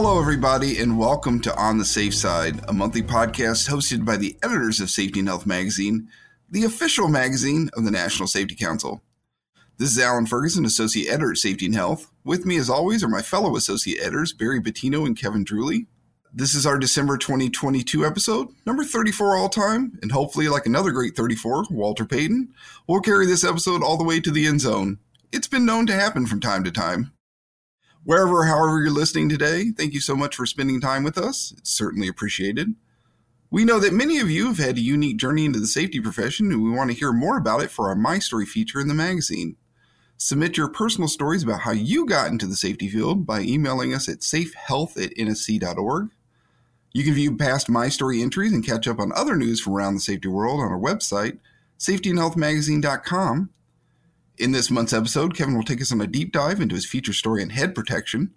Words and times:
Hello, 0.00 0.20
everybody, 0.20 0.78
and 0.78 0.96
welcome 0.96 1.40
to 1.40 1.52
On 1.56 1.76
the 1.76 1.84
Safe 1.84 2.14
Side, 2.14 2.60
a 2.68 2.72
monthly 2.72 3.02
podcast 3.02 3.68
hosted 3.68 4.04
by 4.04 4.16
the 4.16 4.38
editors 4.44 4.78
of 4.78 4.90
Safety 4.90 5.18
and 5.18 5.28
Health 5.28 5.44
Magazine, 5.44 6.08
the 6.48 6.62
official 6.62 7.08
magazine 7.08 7.68
of 7.76 7.84
the 7.84 7.90
National 7.90 8.28
Safety 8.28 8.54
Council. 8.54 9.02
This 9.76 9.90
is 9.90 9.98
Alan 9.98 10.24
Ferguson, 10.24 10.64
Associate 10.64 11.08
Editor 11.08 11.32
at 11.32 11.38
Safety 11.38 11.66
and 11.66 11.74
Health. 11.74 12.12
With 12.22 12.46
me, 12.46 12.58
as 12.58 12.70
always, 12.70 13.02
are 13.02 13.08
my 13.08 13.22
fellow 13.22 13.56
Associate 13.56 13.98
Editors, 14.00 14.32
Barry 14.32 14.60
Bottino 14.60 15.04
and 15.04 15.18
Kevin 15.18 15.44
Druley. 15.44 15.88
This 16.32 16.54
is 16.54 16.64
our 16.64 16.78
December 16.78 17.18
2022 17.18 18.06
episode, 18.06 18.50
number 18.66 18.84
34 18.84 19.36
all 19.36 19.48
time, 19.48 19.98
and 20.00 20.12
hopefully, 20.12 20.46
like 20.46 20.66
another 20.66 20.92
great 20.92 21.16
34, 21.16 21.64
Walter 21.70 22.04
Payton, 22.04 22.54
we'll 22.86 23.00
carry 23.00 23.26
this 23.26 23.42
episode 23.42 23.82
all 23.82 23.96
the 23.96 24.04
way 24.04 24.20
to 24.20 24.30
the 24.30 24.46
end 24.46 24.60
zone. 24.60 25.00
It's 25.32 25.48
been 25.48 25.66
known 25.66 25.88
to 25.88 25.92
happen 25.92 26.24
from 26.24 26.40
time 26.40 26.62
to 26.62 26.70
time. 26.70 27.12
Wherever, 28.08 28.44
however, 28.44 28.80
you're 28.80 28.90
listening 28.90 29.28
today, 29.28 29.70
thank 29.70 29.92
you 29.92 30.00
so 30.00 30.16
much 30.16 30.34
for 30.34 30.46
spending 30.46 30.80
time 30.80 31.04
with 31.04 31.18
us. 31.18 31.52
It's 31.58 31.70
certainly 31.70 32.08
appreciated. 32.08 32.74
We 33.50 33.66
know 33.66 33.78
that 33.80 33.92
many 33.92 34.16
of 34.16 34.30
you 34.30 34.46
have 34.46 34.56
had 34.56 34.78
a 34.78 34.80
unique 34.80 35.18
journey 35.18 35.44
into 35.44 35.60
the 35.60 35.66
safety 35.66 36.00
profession, 36.00 36.50
and 36.50 36.64
we 36.64 36.70
want 36.70 36.90
to 36.90 36.96
hear 36.96 37.12
more 37.12 37.36
about 37.36 37.62
it 37.62 37.70
for 37.70 37.90
our 37.90 37.94
My 37.94 38.18
Story 38.18 38.46
feature 38.46 38.80
in 38.80 38.88
the 38.88 38.94
magazine. 38.94 39.56
Submit 40.16 40.56
your 40.56 40.70
personal 40.70 41.06
stories 41.06 41.42
about 41.42 41.60
how 41.60 41.72
you 41.72 42.06
got 42.06 42.30
into 42.30 42.46
the 42.46 42.56
safety 42.56 42.88
field 42.88 43.26
by 43.26 43.42
emailing 43.42 43.92
us 43.92 44.08
at 44.08 44.20
safehealth 44.20 44.96
at 44.96 45.14
nsc.org. 45.14 46.08
You 46.94 47.04
can 47.04 47.12
view 47.12 47.36
past 47.36 47.68
My 47.68 47.90
Story 47.90 48.22
entries 48.22 48.54
and 48.54 48.64
catch 48.64 48.88
up 48.88 49.00
on 49.00 49.12
other 49.12 49.36
news 49.36 49.60
from 49.60 49.74
around 49.74 49.96
the 49.96 50.00
safety 50.00 50.28
world 50.28 50.60
on 50.60 50.72
our 50.72 50.80
website, 50.80 51.40
safetyandhealthmagazine.com. 51.78 53.50
In 54.38 54.52
this 54.52 54.70
month's 54.70 54.92
episode, 54.92 55.34
Kevin 55.34 55.56
will 55.56 55.64
take 55.64 55.80
us 55.80 55.90
on 55.90 56.00
a 56.00 56.06
deep 56.06 56.30
dive 56.30 56.60
into 56.60 56.76
his 56.76 56.86
feature 56.86 57.12
story 57.12 57.42
on 57.42 57.50
head 57.50 57.74
protection. 57.74 58.34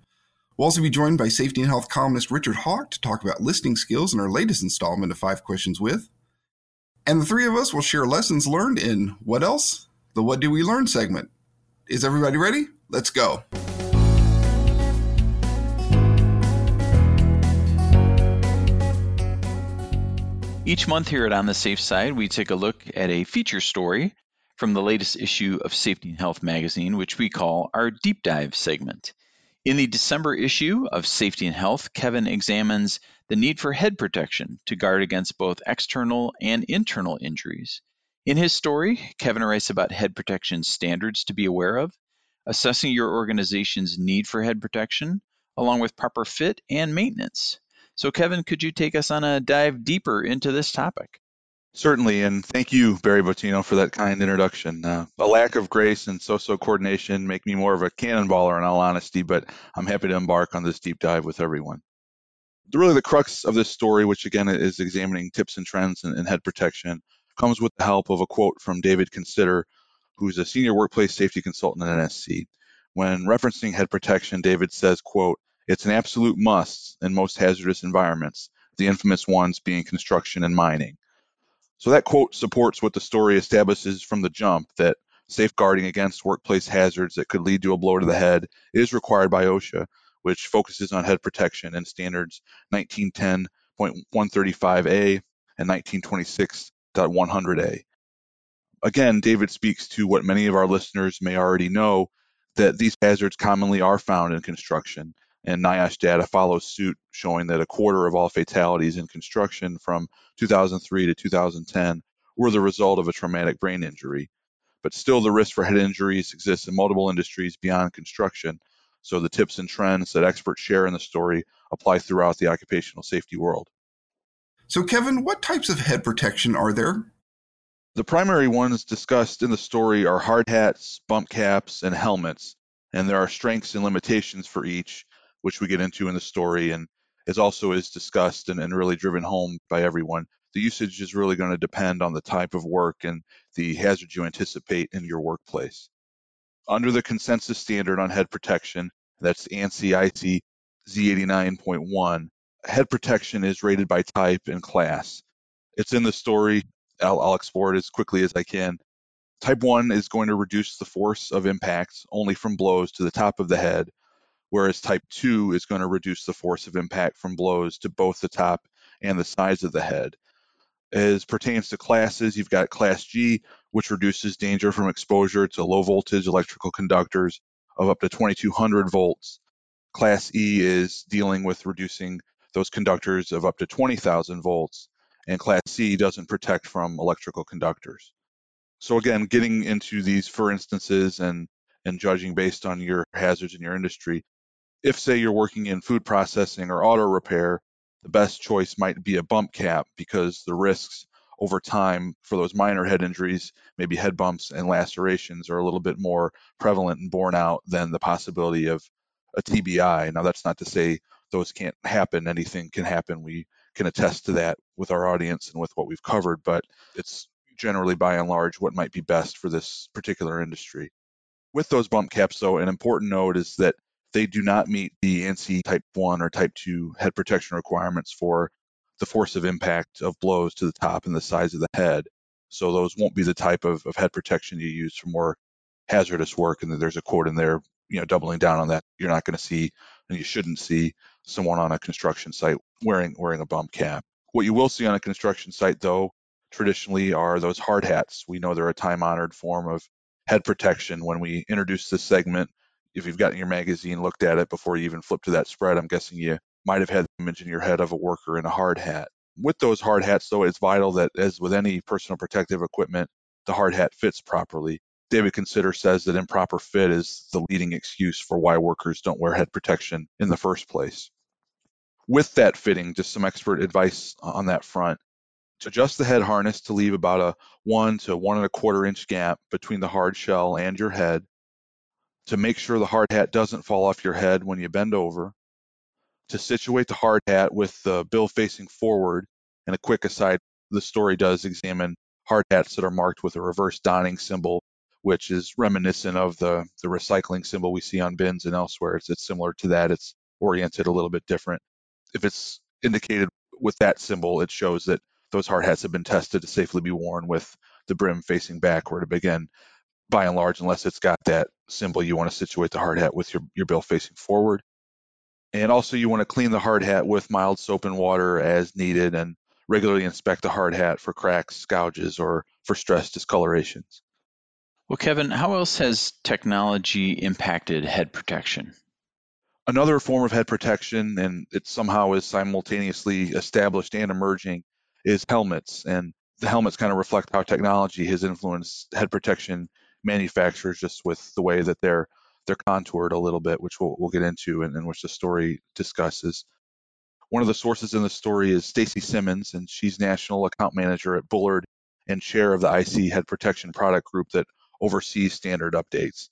We'll 0.57 0.65
also 0.65 0.81
be 0.81 0.89
joined 0.89 1.19
by 1.19 1.27
safety 1.27 1.61
and 1.61 1.69
health 1.69 1.89
columnist 1.89 2.31
Richard 2.31 2.55
Hawk 2.55 2.89
to 2.91 3.01
talk 3.01 3.23
about 3.23 3.41
listening 3.41 3.75
skills 3.75 4.11
in 4.11 4.19
our 4.19 4.29
latest 4.29 4.63
installment 4.63 5.11
of 5.11 5.19
Five 5.19 5.43
Questions 5.43 5.79
With. 5.79 6.09
And 7.05 7.21
the 7.21 7.25
three 7.25 7.45
of 7.45 7.53
us 7.53 7.71
will 7.71 7.83
share 7.83 8.07
lessons 8.07 8.47
learned 8.47 8.79
in 8.79 9.15
What 9.23 9.43
Else? 9.43 9.89
The 10.15 10.23
What 10.23 10.39
Do 10.39 10.49
We 10.49 10.63
Learn 10.63 10.87
segment. 10.87 11.29
Is 11.87 12.03
everybody 12.03 12.37
ready? 12.37 12.65
Let's 12.89 13.11
go. 13.11 13.43
Each 20.65 20.87
month 20.87 21.09
here 21.09 21.27
at 21.27 21.31
On 21.31 21.45
the 21.45 21.53
Safe 21.53 21.79
Side, 21.79 22.13
we 22.13 22.27
take 22.27 22.49
a 22.49 22.55
look 22.55 22.83
at 22.95 23.11
a 23.11 23.23
feature 23.23 23.61
story 23.61 24.15
from 24.61 24.73
the 24.73 24.81
latest 24.83 25.15
issue 25.15 25.57
of 25.65 25.73
Safety 25.73 26.09
and 26.09 26.19
Health 26.19 26.43
magazine, 26.43 26.95
which 26.95 27.17
we 27.17 27.29
call 27.29 27.71
our 27.73 27.89
Deep 27.89 28.21
Dive 28.21 28.53
segment. 28.53 29.11
In 29.65 29.75
the 29.75 29.87
December 29.87 30.35
issue 30.35 30.85
of 30.91 31.07
Safety 31.07 31.47
and 31.47 31.55
Health, 31.55 31.93
Kevin 31.93 32.27
examines 32.27 32.99
the 33.27 33.35
need 33.35 33.59
for 33.59 33.73
head 33.73 33.97
protection 33.97 34.59
to 34.67 34.75
guard 34.75 35.01
against 35.01 35.39
both 35.39 35.63
external 35.65 36.35
and 36.39 36.63
internal 36.65 37.17
injuries. 37.19 37.81
In 38.27 38.37
his 38.37 38.53
story, 38.53 38.99
Kevin 39.17 39.43
writes 39.43 39.71
about 39.71 39.91
head 39.91 40.15
protection 40.15 40.61
standards 40.61 41.23
to 41.23 41.33
be 41.33 41.45
aware 41.45 41.77
of, 41.77 41.91
assessing 42.45 42.91
your 42.91 43.09
organization's 43.09 43.97
need 43.97 44.27
for 44.27 44.43
head 44.43 44.61
protection, 44.61 45.23
along 45.57 45.79
with 45.79 45.95
proper 45.95 46.23
fit 46.23 46.61
and 46.69 46.93
maintenance. 46.93 47.59
So, 47.95 48.11
Kevin, 48.11 48.43
could 48.43 48.61
you 48.61 48.71
take 48.71 48.93
us 48.93 49.09
on 49.09 49.23
a 49.23 49.39
dive 49.39 49.83
deeper 49.83 50.21
into 50.21 50.51
this 50.51 50.71
topic? 50.71 51.20
Certainly, 51.73 52.23
and 52.23 52.45
thank 52.45 52.73
you, 52.73 52.97
Barry 53.01 53.23
Bottino, 53.23 53.63
for 53.63 53.75
that 53.75 53.93
kind 53.93 54.21
introduction. 54.21 54.83
Uh, 54.83 55.05
a 55.17 55.25
lack 55.25 55.55
of 55.55 55.69
grace 55.69 56.07
and 56.07 56.21
so-so 56.21 56.57
coordination 56.57 57.25
make 57.25 57.45
me 57.45 57.55
more 57.55 57.73
of 57.73 57.81
a 57.81 57.89
cannonballer, 57.89 58.57
in 58.57 58.65
all 58.65 58.81
honesty, 58.81 59.21
but 59.21 59.45
I'm 59.75 59.85
happy 59.85 60.09
to 60.09 60.15
embark 60.15 60.53
on 60.53 60.63
this 60.63 60.81
deep 60.81 60.99
dive 60.99 61.23
with 61.23 61.39
everyone. 61.39 61.81
Really, 62.73 62.93
the 62.93 63.01
crux 63.01 63.45
of 63.45 63.55
this 63.55 63.69
story, 63.69 64.03
which 64.03 64.25
again 64.25 64.49
is 64.49 64.81
examining 64.81 65.31
tips 65.31 65.55
and 65.55 65.65
trends 65.65 66.03
in, 66.03 66.17
in 66.17 66.25
head 66.25 66.43
protection, 66.43 67.01
comes 67.39 67.61
with 67.61 67.73
the 67.77 67.85
help 67.85 68.09
of 68.09 68.19
a 68.19 68.27
quote 68.27 68.59
from 68.59 68.81
David 68.81 69.09
Consider, 69.09 69.65
who's 70.17 70.37
a 70.37 70.45
senior 70.45 70.73
workplace 70.73 71.15
safety 71.15 71.41
consultant 71.41 71.85
at 71.85 71.97
NSC. 71.97 72.47
When 72.93 73.21
referencing 73.21 73.73
head 73.73 73.89
protection, 73.89 74.41
David 74.41 74.73
says, 74.73 74.99
quote, 74.99 75.39
it's 75.69 75.85
an 75.85 75.91
absolute 75.91 76.37
must 76.37 76.97
in 77.01 77.13
most 77.13 77.37
hazardous 77.37 77.83
environments, 77.83 78.49
the 78.77 78.87
infamous 78.87 79.25
ones 79.25 79.61
being 79.61 79.85
construction 79.85 80.43
and 80.43 80.53
mining. 80.53 80.97
So 81.81 81.89
that 81.89 82.03
quote 82.03 82.35
supports 82.35 82.83
what 82.83 82.93
the 82.93 82.99
story 82.99 83.39
establishes 83.39 84.03
from 84.03 84.21
the 84.21 84.29
jump 84.29 84.67
that 84.77 84.97
safeguarding 85.27 85.87
against 85.87 86.23
workplace 86.23 86.67
hazards 86.67 87.15
that 87.15 87.27
could 87.27 87.41
lead 87.41 87.63
to 87.63 87.73
a 87.73 87.77
blow 87.77 87.97
to 87.97 88.05
the 88.05 88.13
head 88.13 88.45
is 88.71 88.93
required 88.93 89.31
by 89.31 89.45
OSHA, 89.45 89.87
which 90.21 90.45
focuses 90.45 90.91
on 90.91 91.05
head 91.05 91.23
protection 91.23 91.73
and 91.73 91.87
standards 91.87 92.43
1910.135A 92.71 95.21
and 95.57 95.67
1926.100A. 95.67 97.81
Again, 98.83 99.19
David 99.19 99.49
speaks 99.49 99.87
to 99.87 100.05
what 100.05 100.23
many 100.23 100.45
of 100.45 100.53
our 100.53 100.67
listeners 100.67 101.17
may 101.19 101.35
already 101.35 101.69
know 101.69 102.11
that 102.57 102.77
these 102.77 102.95
hazards 103.01 103.35
commonly 103.35 103.81
are 103.81 103.97
found 103.97 104.35
in 104.35 104.41
construction 104.43 105.15
and 105.43 105.63
NIOSH 105.63 105.97
data 105.97 106.27
follows 106.27 106.65
suit, 106.65 106.97
showing 107.11 107.47
that 107.47 107.61
a 107.61 107.65
quarter 107.65 108.05
of 108.05 108.15
all 108.15 108.29
fatalities 108.29 108.97
in 108.97 109.07
construction 109.07 109.77
from 109.79 110.07
2003 110.37 111.07
to 111.07 111.15
2010 111.15 112.03
were 112.37 112.51
the 112.51 112.61
result 112.61 112.99
of 112.99 113.07
a 113.07 113.13
traumatic 113.13 113.59
brain 113.59 113.83
injury. 113.83 114.29
But 114.83 114.93
still, 114.93 115.21
the 115.21 115.31
risk 115.31 115.53
for 115.53 115.63
head 115.63 115.77
injuries 115.77 116.33
exists 116.33 116.67
in 116.67 116.75
multiple 116.75 117.09
industries 117.09 117.57
beyond 117.57 117.93
construction. 117.93 118.59
So 119.03 119.19
the 119.19 119.29
tips 119.29 119.59
and 119.59 119.67
trends 119.67 120.13
that 120.13 120.23
experts 120.23 120.61
share 120.61 120.85
in 120.85 120.93
the 120.93 120.99
story 120.99 121.43
apply 121.71 121.99
throughout 121.99 122.37
the 122.37 122.47
occupational 122.47 123.03
safety 123.03 123.37
world. 123.37 123.67
So, 124.67 124.83
Kevin, 124.83 125.23
what 125.23 125.41
types 125.41 125.69
of 125.69 125.79
head 125.79 126.03
protection 126.03 126.55
are 126.55 126.71
there? 126.71 127.11
The 127.95 128.03
primary 128.05 128.47
ones 128.47 128.85
discussed 128.85 129.43
in 129.43 129.51
the 129.51 129.57
story 129.57 130.05
are 130.05 130.19
hard 130.19 130.47
hats, 130.47 131.01
bump 131.07 131.27
caps, 131.27 131.83
and 131.83 131.93
helmets, 131.93 132.55
and 132.93 133.09
there 133.09 133.17
are 133.17 133.27
strengths 133.27 133.75
and 133.75 133.83
limitations 133.83 134.47
for 134.47 134.65
each, 134.65 135.05
which 135.41 135.59
we 135.59 135.67
get 135.67 135.81
into 135.81 136.07
in 136.07 136.13
the 136.13 136.21
story 136.21 136.71
and 136.71 136.87
is 137.27 137.37
also 137.37 137.71
is 137.71 137.89
discussed 137.89 138.49
and, 138.49 138.59
and 138.59 138.75
really 138.75 138.95
driven 138.95 139.23
home 139.23 139.59
by 139.69 139.83
everyone. 139.83 140.25
The 140.53 140.61
usage 140.61 141.01
is 141.01 141.15
really 141.15 141.35
going 141.35 141.51
to 141.51 141.57
depend 141.57 142.01
on 142.01 142.13
the 142.13 142.21
type 142.21 142.53
of 142.53 142.65
work 142.65 143.03
and 143.03 143.21
the 143.55 143.75
hazards 143.75 144.15
you 144.15 144.25
anticipate 144.25 144.89
in 144.91 145.05
your 145.05 145.21
workplace. 145.21 145.89
Under 146.67 146.91
the 146.91 147.01
consensus 147.01 147.57
standard 147.57 147.99
on 147.99 148.09
head 148.09 148.29
protection, 148.29 148.89
that's 149.19 149.47
ANSI 149.47 149.91
ISEA 149.91 150.41
Z89.1, 150.89 152.27
head 152.65 152.89
protection 152.89 153.43
is 153.43 153.63
rated 153.63 153.87
by 153.87 154.01
type 154.01 154.41
and 154.47 154.61
class. 154.61 155.21
It's 155.77 155.93
in 155.93 156.03
the 156.03 156.11
story. 156.11 156.63
I'll, 157.01 157.19
I'll 157.19 157.35
explore 157.35 157.73
it 157.73 157.77
as 157.77 157.89
quickly 157.89 158.23
as 158.23 158.33
I 158.35 158.43
can. 158.43 158.77
Type 159.39 159.63
1 159.63 159.91
is 159.91 160.07
going 160.07 160.27
to 160.27 160.35
reduce 160.35 160.77
the 160.77 160.85
force 160.85 161.31
of 161.31 161.45
impacts 161.45 162.05
only 162.11 162.35
from 162.35 162.55
blows 162.55 162.91
to 162.93 163.03
the 163.03 163.11
top 163.11 163.39
of 163.39 163.47
the 163.47 163.57
head 163.57 163.89
whereas 164.51 164.81
type 164.81 165.01
2 165.09 165.53
is 165.53 165.65
going 165.65 165.81
to 165.81 165.87
reduce 165.87 166.25
the 166.25 166.33
force 166.33 166.67
of 166.67 166.75
impact 166.75 167.17
from 167.17 167.35
blows 167.35 167.79
to 167.79 167.89
both 167.89 168.19
the 168.19 168.29
top 168.29 168.67
and 169.01 169.17
the 169.17 169.23
sides 169.23 169.63
of 169.63 169.71
the 169.71 169.81
head. 169.81 170.15
As 170.93 171.23
pertains 171.23 171.69
to 171.69 171.77
classes, 171.77 172.35
you've 172.35 172.49
got 172.49 172.69
class 172.69 173.03
G, 173.03 173.41
which 173.71 173.89
reduces 173.89 174.35
danger 174.35 174.73
from 174.73 174.89
exposure 174.89 175.47
to 175.47 175.63
low 175.63 175.81
voltage 175.81 176.27
electrical 176.27 176.69
conductors 176.69 177.39
of 177.77 177.89
up 177.89 178.01
to 178.01 178.09
2200 178.09 178.91
volts. 178.91 179.39
Class 179.93 180.35
E 180.35 180.59
is 180.59 181.03
dealing 181.03 181.43
with 181.43 181.65
reducing 181.65 182.19
those 182.53 182.69
conductors 182.69 183.31
of 183.31 183.45
up 183.45 183.57
to 183.59 183.65
20,000 183.65 184.41
volts, 184.41 184.89
and 185.27 185.39
Class 185.39 185.61
C 185.67 185.95
doesn't 185.95 186.27
protect 186.27 186.67
from 186.67 186.99
electrical 186.99 187.45
conductors. 187.45 188.11
So 188.79 188.97
again, 188.97 189.25
getting 189.25 189.63
into 189.63 190.01
these 190.01 190.27
for 190.27 190.51
instances 190.51 191.21
and 191.21 191.47
and 191.85 191.99
judging 191.99 192.35
based 192.35 192.65
on 192.65 192.79
your 192.79 193.07
hazards 193.13 193.55
in 193.55 193.61
your 193.61 193.75
industry, 193.75 194.23
if, 194.83 194.99
say, 194.99 195.17
you're 195.17 195.31
working 195.31 195.67
in 195.67 195.81
food 195.81 196.05
processing 196.05 196.69
or 196.69 196.83
auto 196.83 197.03
repair, 197.03 197.61
the 198.03 198.09
best 198.09 198.41
choice 198.41 198.77
might 198.77 199.03
be 199.03 199.17
a 199.17 199.23
bump 199.23 199.53
cap 199.53 199.87
because 199.95 200.43
the 200.45 200.55
risks 200.55 201.05
over 201.39 201.59
time 201.59 202.15
for 202.21 202.35
those 202.35 202.53
minor 202.53 202.83
head 202.83 203.01
injuries, 203.01 203.51
maybe 203.77 203.95
head 203.95 204.15
bumps 204.15 204.51
and 204.51 204.67
lacerations, 204.67 205.49
are 205.49 205.57
a 205.57 205.63
little 205.63 205.79
bit 205.79 205.99
more 205.99 206.31
prevalent 206.59 206.99
and 206.99 207.11
borne 207.11 207.35
out 207.35 207.63
than 207.67 207.91
the 207.91 207.99
possibility 207.99 208.67
of 208.67 208.83
a 209.35 209.41
TBI. 209.41 210.13
Now, 210.13 210.23
that's 210.23 210.45
not 210.45 210.57
to 210.59 210.65
say 210.65 210.99
those 211.31 211.51
can't 211.51 211.75
happen. 211.83 212.27
Anything 212.27 212.69
can 212.69 212.83
happen. 212.83 213.23
We 213.23 213.47
can 213.75 213.87
attest 213.87 214.25
to 214.25 214.33
that 214.33 214.57
with 214.77 214.91
our 214.91 215.07
audience 215.07 215.49
and 215.51 215.59
with 215.59 215.71
what 215.75 215.87
we've 215.87 216.03
covered, 216.03 216.43
but 216.43 216.63
it's 216.95 217.27
generally 217.57 217.95
by 217.95 218.15
and 218.15 218.29
large 218.29 218.59
what 218.59 218.75
might 218.75 218.91
be 218.91 219.01
best 219.01 219.37
for 219.37 219.49
this 219.49 219.89
particular 219.93 220.41
industry. 220.41 220.91
With 221.53 221.69
those 221.69 221.87
bump 221.87 222.11
caps, 222.11 222.39
though, 222.39 222.57
an 222.57 222.69
important 222.69 223.11
note 223.11 223.37
is 223.37 223.55
that 223.57 223.75
they 224.13 224.25
do 224.25 224.41
not 224.41 224.67
meet 224.67 224.93
the 225.01 225.23
ANSI 225.23 225.63
type 225.63 225.83
1 225.93 226.21
or 226.21 226.29
type 226.29 226.53
2 226.55 226.95
head 226.99 227.15
protection 227.15 227.55
requirements 227.55 228.11
for 228.11 228.51
the 228.99 229.05
force 229.05 229.35
of 229.35 229.45
impact 229.45 230.01
of 230.01 230.19
blows 230.19 230.53
to 230.55 230.65
the 230.65 230.73
top 230.73 231.05
and 231.05 231.15
the 231.15 231.21
size 231.21 231.53
of 231.53 231.59
the 231.59 231.67
head. 231.73 232.05
So 232.49 232.71
those 232.71 232.95
won't 232.97 233.15
be 233.15 233.23
the 233.23 233.33
type 233.33 233.65
of, 233.65 233.85
of 233.85 233.95
head 233.95 234.11
protection 234.11 234.59
you 234.59 234.67
use 234.67 234.95
for 234.95 235.09
more 235.09 235.37
hazardous 235.87 236.37
work. 236.37 236.63
And 236.63 236.79
there's 236.79 236.97
a 236.97 237.01
quote 237.01 237.27
in 237.27 237.35
there, 237.35 237.61
you 237.89 237.99
know, 237.99 238.05
doubling 238.05 238.39
down 238.39 238.59
on 238.59 238.67
that. 238.69 238.83
You're 238.99 239.09
not 239.09 239.23
going 239.23 239.37
to 239.37 239.43
see, 239.43 239.71
and 240.09 240.17
you 240.17 240.23
shouldn't 240.23 240.59
see 240.59 240.93
someone 241.23 241.59
on 241.59 241.71
a 241.71 241.79
construction 241.79 242.33
site 242.33 242.57
wearing 242.83 243.15
wearing 243.17 243.41
a 243.41 243.45
bump 243.45 243.71
cap. 243.71 244.03
What 244.33 244.45
you 244.45 244.53
will 244.53 244.69
see 244.69 244.85
on 244.85 244.95
a 244.95 244.99
construction 244.99 245.51
site, 245.51 245.79
though, 245.79 246.11
traditionally 246.51 247.13
are 247.13 247.39
those 247.39 247.59
hard 247.59 247.85
hats. 247.85 248.25
We 248.27 248.39
know 248.39 248.53
they're 248.53 248.69
a 248.69 248.73
time 248.73 249.03
honored 249.03 249.33
form 249.33 249.67
of 249.67 249.81
head 250.27 250.43
protection. 250.43 251.03
When 251.03 251.19
we 251.19 251.45
introduced 251.49 251.89
this 251.91 252.03
segment, 252.03 252.49
if 252.93 253.05
you've 253.05 253.17
gotten 253.17 253.37
your 253.37 253.47
magazine, 253.47 254.01
looked 254.01 254.23
at 254.23 254.37
it 254.37 254.49
before 254.49 254.77
you 254.77 254.85
even 254.85 255.01
flip 255.01 255.21
to 255.23 255.31
that 255.31 255.47
spread, 255.47 255.77
I'm 255.77 255.87
guessing 255.87 256.17
you 256.17 256.37
might 256.65 256.81
have 256.81 256.89
had 256.89 257.05
the 257.05 257.23
image 257.23 257.41
in 257.41 257.47
your 257.47 257.59
head 257.59 257.79
of 257.79 257.91
a 257.91 257.97
worker 257.97 258.37
in 258.37 258.45
a 258.45 258.49
hard 258.49 258.77
hat. 258.77 259.07
With 259.41 259.57
those 259.59 259.79
hard 259.81 260.03
hats, 260.03 260.29
though, 260.29 260.43
it's 260.43 260.59
vital 260.59 260.91
that, 260.93 261.11
as 261.17 261.39
with 261.39 261.53
any 261.53 261.81
personal 261.81 262.17
protective 262.17 262.61
equipment, 262.61 263.09
the 263.45 263.53
hard 263.53 263.73
hat 263.73 263.93
fits 263.93 264.21
properly. 264.21 264.79
David 265.09 265.33
Consider 265.33 265.73
says 265.73 266.03
that 266.05 266.15
improper 266.15 266.59
fit 266.59 266.91
is 266.91 267.27
the 267.33 267.45
leading 267.49 267.73
excuse 267.73 268.19
for 268.19 268.39
why 268.39 268.57
workers 268.57 269.01
don't 269.01 269.19
wear 269.19 269.33
head 269.33 269.51
protection 269.51 270.07
in 270.19 270.29
the 270.29 270.37
first 270.37 270.69
place. 270.69 271.09
With 272.07 272.33
that 272.35 272.57
fitting, 272.57 272.93
just 272.93 273.11
some 273.11 273.25
expert 273.25 273.61
advice 273.61 274.15
on 274.21 274.47
that 274.47 274.63
front. 274.63 274.99
To 275.61 275.67
adjust 275.67 275.97
the 275.97 276.05
head 276.05 276.21
harness 276.21 276.61
to 276.61 276.73
leave 276.73 276.93
about 276.93 277.21
a 277.21 277.35
one 277.63 277.97
to 277.99 278.17
one 278.17 278.37
and 278.37 278.45
a 278.45 278.49
quarter 278.49 278.85
inch 278.85 279.07
gap 279.07 279.39
between 279.51 279.79
the 279.79 279.87
hard 279.87 280.17
shell 280.17 280.57
and 280.57 280.79
your 280.79 280.89
head. 280.89 281.23
To 282.31 282.37
make 282.37 282.57
sure 282.57 282.79
the 282.79 282.85
hard 282.85 283.11
hat 283.11 283.33
doesn't 283.33 283.63
fall 283.63 283.83
off 283.83 284.05
your 284.05 284.13
head 284.13 284.41
when 284.45 284.57
you 284.57 284.69
bend 284.69 284.93
over. 284.93 285.33
To 286.29 286.37
situate 286.37 286.87
the 286.87 286.93
hard 286.93 287.21
hat 287.27 287.53
with 287.53 287.83
the 287.83 288.05
bill 288.09 288.29
facing 288.29 288.67
forward. 288.67 289.25
And 289.67 289.75
a 289.75 289.77
quick 289.77 290.05
aside, 290.05 290.39
the 290.69 290.79
story 290.79 291.17
does 291.17 291.43
examine 291.43 291.93
hard 292.23 292.45
hats 292.49 292.77
that 292.77 292.85
are 292.85 292.89
marked 292.89 293.21
with 293.21 293.35
a 293.35 293.41
reverse 293.41 293.79
donning 293.79 294.17
symbol, 294.17 294.63
which 295.01 295.29
is 295.29 295.55
reminiscent 295.57 296.15
of 296.15 296.37
the, 296.37 296.65
the 296.81 296.87
recycling 296.87 297.45
symbol 297.45 297.73
we 297.73 297.81
see 297.81 297.99
on 297.99 298.15
bins 298.15 298.45
and 298.45 298.55
elsewhere. 298.55 298.95
It's, 298.95 299.09
it's 299.09 299.27
similar 299.27 299.51
to 299.57 299.67
that. 299.67 299.91
It's 299.91 300.15
oriented 300.39 300.87
a 300.87 300.91
little 300.91 301.09
bit 301.09 301.25
different. 301.25 301.61
If 302.13 302.23
it's 302.23 302.61
indicated 302.81 303.27
with 303.59 303.75
that 303.79 303.99
symbol, 303.99 304.39
it 304.39 304.51
shows 304.51 304.85
that 304.85 305.01
those 305.33 305.47
hard 305.47 305.65
hats 305.65 305.81
have 305.81 305.91
been 305.91 306.05
tested 306.05 306.43
to 306.43 306.47
safely 306.47 306.79
be 306.79 306.91
worn 306.91 307.27
with 307.27 307.53
the 307.89 307.95
brim 307.95 308.21
facing 308.21 308.61
backward. 308.61 309.11
Again, 309.11 309.49
by 310.11 310.27
and 310.27 310.35
large, 310.35 310.59
unless 310.59 310.85
it's 310.85 310.99
got 310.99 311.17
that 311.25 311.47
symbol, 311.67 312.03
you 312.03 312.15
want 312.15 312.29
to 312.29 312.37
situate 312.37 312.69
the 312.69 312.77
hard 312.77 312.99
hat 312.99 313.15
with 313.15 313.33
your, 313.33 313.41
your 313.55 313.65
bill 313.65 313.81
facing 313.81 314.15
forward. 314.15 314.61
And 315.53 315.71
also, 315.71 315.97
you 315.97 316.07
want 316.07 316.21
to 316.21 316.25
clean 316.25 316.51
the 316.51 316.59
hard 316.59 316.83
hat 316.83 317.07
with 317.07 317.31
mild 317.31 317.57
soap 317.57 317.85
and 317.85 317.97
water 317.97 318.39
as 318.39 318.75
needed 318.75 319.15
and 319.15 319.35
regularly 319.67 320.03
inspect 320.03 320.43
the 320.43 320.49
hard 320.49 320.75
hat 320.75 320.99
for 320.99 321.13
cracks, 321.13 321.65
gouges, 321.65 322.19
or 322.19 322.45
for 322.63 322.75
stress 322.75 323.09
discolorations. 323.09 324.01
Well, 324.87 324.97
Kevin, 324.97 325.31
how 325.31 325.55
else 325.55 325.77
has 325.79 326.11
technology 326.23 327.13
impacted 327.13 327.85
head 327.85 328.13
protection? 328.13 328.73
Another 329.67 329.99
form 329.99 330.25
of 330.25 330.31
head 330.31 330.47
protection, 330.47 331.17
and 331.17 331.47
it 331.51 331.67
somehow 331.67 332.13
is 332.13 332.25
simultaneously 332.25 333.29
established 333.29 333.95
and 333.95 334.11
emerging, 334.11 334.63
is 335.05 335.25
helmets. 335.27 335.85
And 335.85 336.13
the 336.39 336.49
helmets 336.49 336.75
kind 336.77 336.91
of 336.91 336.97
reflect 336.97 337.29
how 337.31 337.43
technology 337.43 338.05
has 338.07 338.23
influenced 338.23 338.93
head 338.93 339.11
protection 339.11 339.69
manufacturers 340.03 340.79
just 340.79 341.01
with 341.05 341.33
the 341.35 341.41
way 341.41 341.61
that 341.61 341.79
they're 341.81 342.07
they're 342.47 342.55
contoured 342.55 343.11
a 343.11 343.19
little 343.19 343.39
bit, 343.39 343.61
which 343.61 343.79
we'll, 343.79 343.95
we'll 343.99 344.09
get 344.09 344.23
into 344.23 344.63
and, 344.63 344.75
and 344.75 344.87
which 344.87 345.01
the 345.01 345.09
story 345.09 345.61
discusses. 345.75 346.45
One 347.29 347.41
of 347.41 347.47
the 347.47 347.53
sources 347.53 347.93
in 347.93 348.03
the 348.03 348.09
story 348.09 348.51
is 348.51 348.65
Stacy 348.65 348.99
Simmons, 348.99 349.53
and 349.53 349.69
she's 349.69 349.99
national 349.99 350.45
account 350.45 350.75
manager 350.75 351.15
at 351.15 351.29
Bullard 351.29 351.65
and 352.07 352.21
chair 352.21 352.53
of 352.53 352.61
the 352.61 352.67
ISEA 352.67 353.11
Head 353.11 353.27
Protection 353.27 353.71
Product 353.71 354.05
Group 354.05 354.29
that 354.33 354.47
oversees 354.81 355.33
standard 355.33 355.73
updates. 355.75 356.29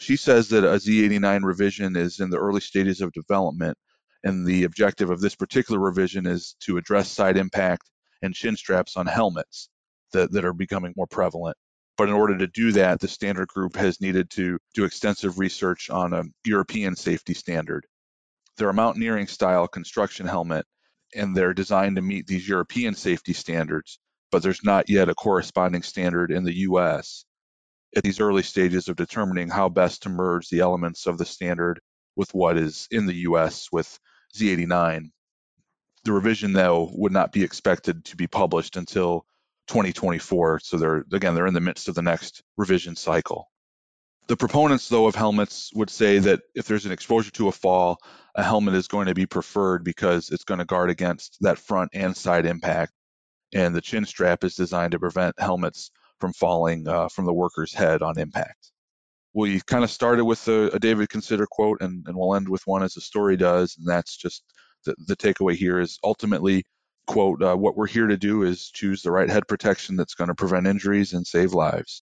She 0.00 0.16
says 0.16 0.48
that 0.48 0.64
a 0.64 0.78
Z89 0.78 1.44
revision 1.44 1.94
is 1.96 2.20
in 2.20 2.30
the 2.30 2.38
early 2.38 2.60
stages 2.60 3.00
of 3.00 3.12
development, 3.12 3.76
and 4.24 4.46
the 4.46 4.64
objective 4.64 5.10
of 5.10 5.20
this 5.20 5.34
particular 5.34 5.78
revision 5.78 6.26
is 6.26 6.56
to 6.60 6.78
address 6.78 7.10
side 7.10 7.36
impact 7.36 7.90
and 8.22 8.34
chin 8.34 8.56
straps 8.56 8.96
on 8.96 9.06
helmets 9.06 9.68
that, 10.12 10.32
that 10.32 10.44
are 10.44 10.52
becoming 10.52 10.94
more 10.96 11.06
prevalent. 11.06 11.56
But 11.98 12.08
in 12.08 12.14
order 12.14 12.38
to 12.38 12.46
do 12.46 12.70
that, 12.72 13.00
the 13.00 13.08
standard 13.08 13.48
group 13.48 13.74
has 13.74 14.00
needed 14.00 14.30
to 14.30 14.58
do 14.72 14.84
extensive 14.84 15.40
research 15.40 15.90
on 15.90 16.12
a 16.12 16.22
European 16.44 16.94
safety 16.94 17.34
standard. 17.34 17.86
They're 18.56 18.70
a 18.70 18.74
mountaineering 18.74 19.26
style 19.26 19.66
construction 19.66 20.26
helmet, 20.26 20.64
and 21.14 21.36
they're 21.36 21.54
designed 21.54 21.96
to 21.96 22.02
meet 22.02 22.28
these 22.28 22.48
European 22.48 22.94
safety 22.94 23.32
standards, 23.32 23.98
but 24.30 24.44
there's 24.44 24.62
not 24.62 24.88
yet 24.88 25.08
a 25.08 25.14
corresponding 25.14 25.82
standard 25.82 26.30
in 26.30 26.44
the 26.44 26.58
US 26.58 27.24
at 27.96 28.04
these 28.04 28.20
early 28.20 28.44
stages 28.44 28.88
of 28.88 28.94
determining 28.94 29.48
how 29.48 29.68
best 29.68 30.04
to 30.04 30.08
merge 30.08 30.48
the 30.48 30.60
elements 30.60 31.06
of 31.06 31.18
the 31.18 31.26
standard 31.26 31.80
with 32.14 32.32
what 32.32 32.56
is 32.56 32.86
in 32.92 33.06
the 33.06 33.14
US 33.14 33.72
with 33.72 33.98
Z89. 34.36 35.10
The 36.04 36.12
revision, 36.12 36.52
though, 36.52 36.90
would 36.92 37.12
not 37.12 37.32
be 37.32 37.42
expected 37.42 38.04
to 38.04 38.16
be 38.16 38.28
published 38.28 38.76
until 38.76 39.26
2024. 39.68 40.60
So 40.60 40.76
they're 40.76 41.04
again 41.12 41.34
they're 41.34 41.46
in 41.46 41.54
the 41.54 41.60
midst 41.60 41.88
of 41.88 41.94
the 41.94 42.02
next 42.02 42.42
revision 42.56 42.96
cycle. 42.96 43.48
The 44.28 44.36
proponents, 44.36 44.90
though, 44.90 45.06
of 45.06 45.14
helmets 45.14 45.72
would 45.74 45.88
say 45.88 46.18
that 46.18 46.40
if 46.54 46.66
there's 46.66 46.84
an 46.84 46.92
exposure 46.92 47.30
to 47.30 47.48
a 47.48 47.52
fall, 47.52 47.98
a 48.34 48.42
helmet 48.42 48.74
is 48.74 48.86
going 48.86 49.06
to 49.06 49.14
be 49.14 49.24
preferred 49.24 49.84
because 49.84 50.30
it's 50.30 50.44
going 50.44 50.58
to 50.58 50.66
guard 50.66 50.90
against 50.90 51.38
that 51.40 51.58
front 51.58 51.90
and 51.94 52.14
side 52.14 52.44
impact. 52.44 52.92
And 53.54 53.74
the 53.74 53.80
chin 53.80 54.04
strap 54.04 54.44
is 54.44 54.54
designed 54.54 54.92
to 54.92 54.98
prevent 54.98 55.40
helmets 55.40 55.90
from 56.20 56.34
falling 56.34 56.86
uh, 56.86 57.08
from 57.08 57.24
the 57.24 57.32
worker's 57.32 57.72
head 57.72 58.02
on 58.02 58.18
impact. 58.18 58.70
We 59.32 59.62
kind 59.62 59.82
of 59.82 59.90
started 59.90 60.26
with 60.26 60.46
a, 60.48 60.68
a 60.74 60.78
David 60.78 61.08
Consider 61.08 61.46
quote, 61.50 61.80
and, 61.80 62.04
and 62.06 62.14
we'll 62.14 62.34
end 62.34 62.50
with 62.50 62.66
one 62.66 62.82
as 62.82 62.94
the 62.94 63.00
story 63.00 63.38
does, 63.38 63.76
and 63.78 63.88
that's 63.88 64.14
just 64.14 64.42
the, 64.84 64.94
the 65.06 65.16
takeaway 65.16 65.54
here 65.54 65.80
is 65.80 65.98
ultimately, 66.04 66.64
quote, 67.08 67.42
uh, 67.42 67.56
what 67.56 67.76
we're 67.76 67.88
here 67.88 68.06
to 68.06 68.16
do 68.16 68.44
is 68.44 68.70
choose 68.70 69.02
the 69.02 69.10
right 69.10 69.28
head 69.28 69.48
protection 69.48 69.96
that's 69.96 70.14
going 70.14 70.28
to 70.28 70.36
prevent 70.36 70.68
injuries 70.68 71.12
and 71.12 71.26
save 71.26 71.52
lives. 71.52 72.02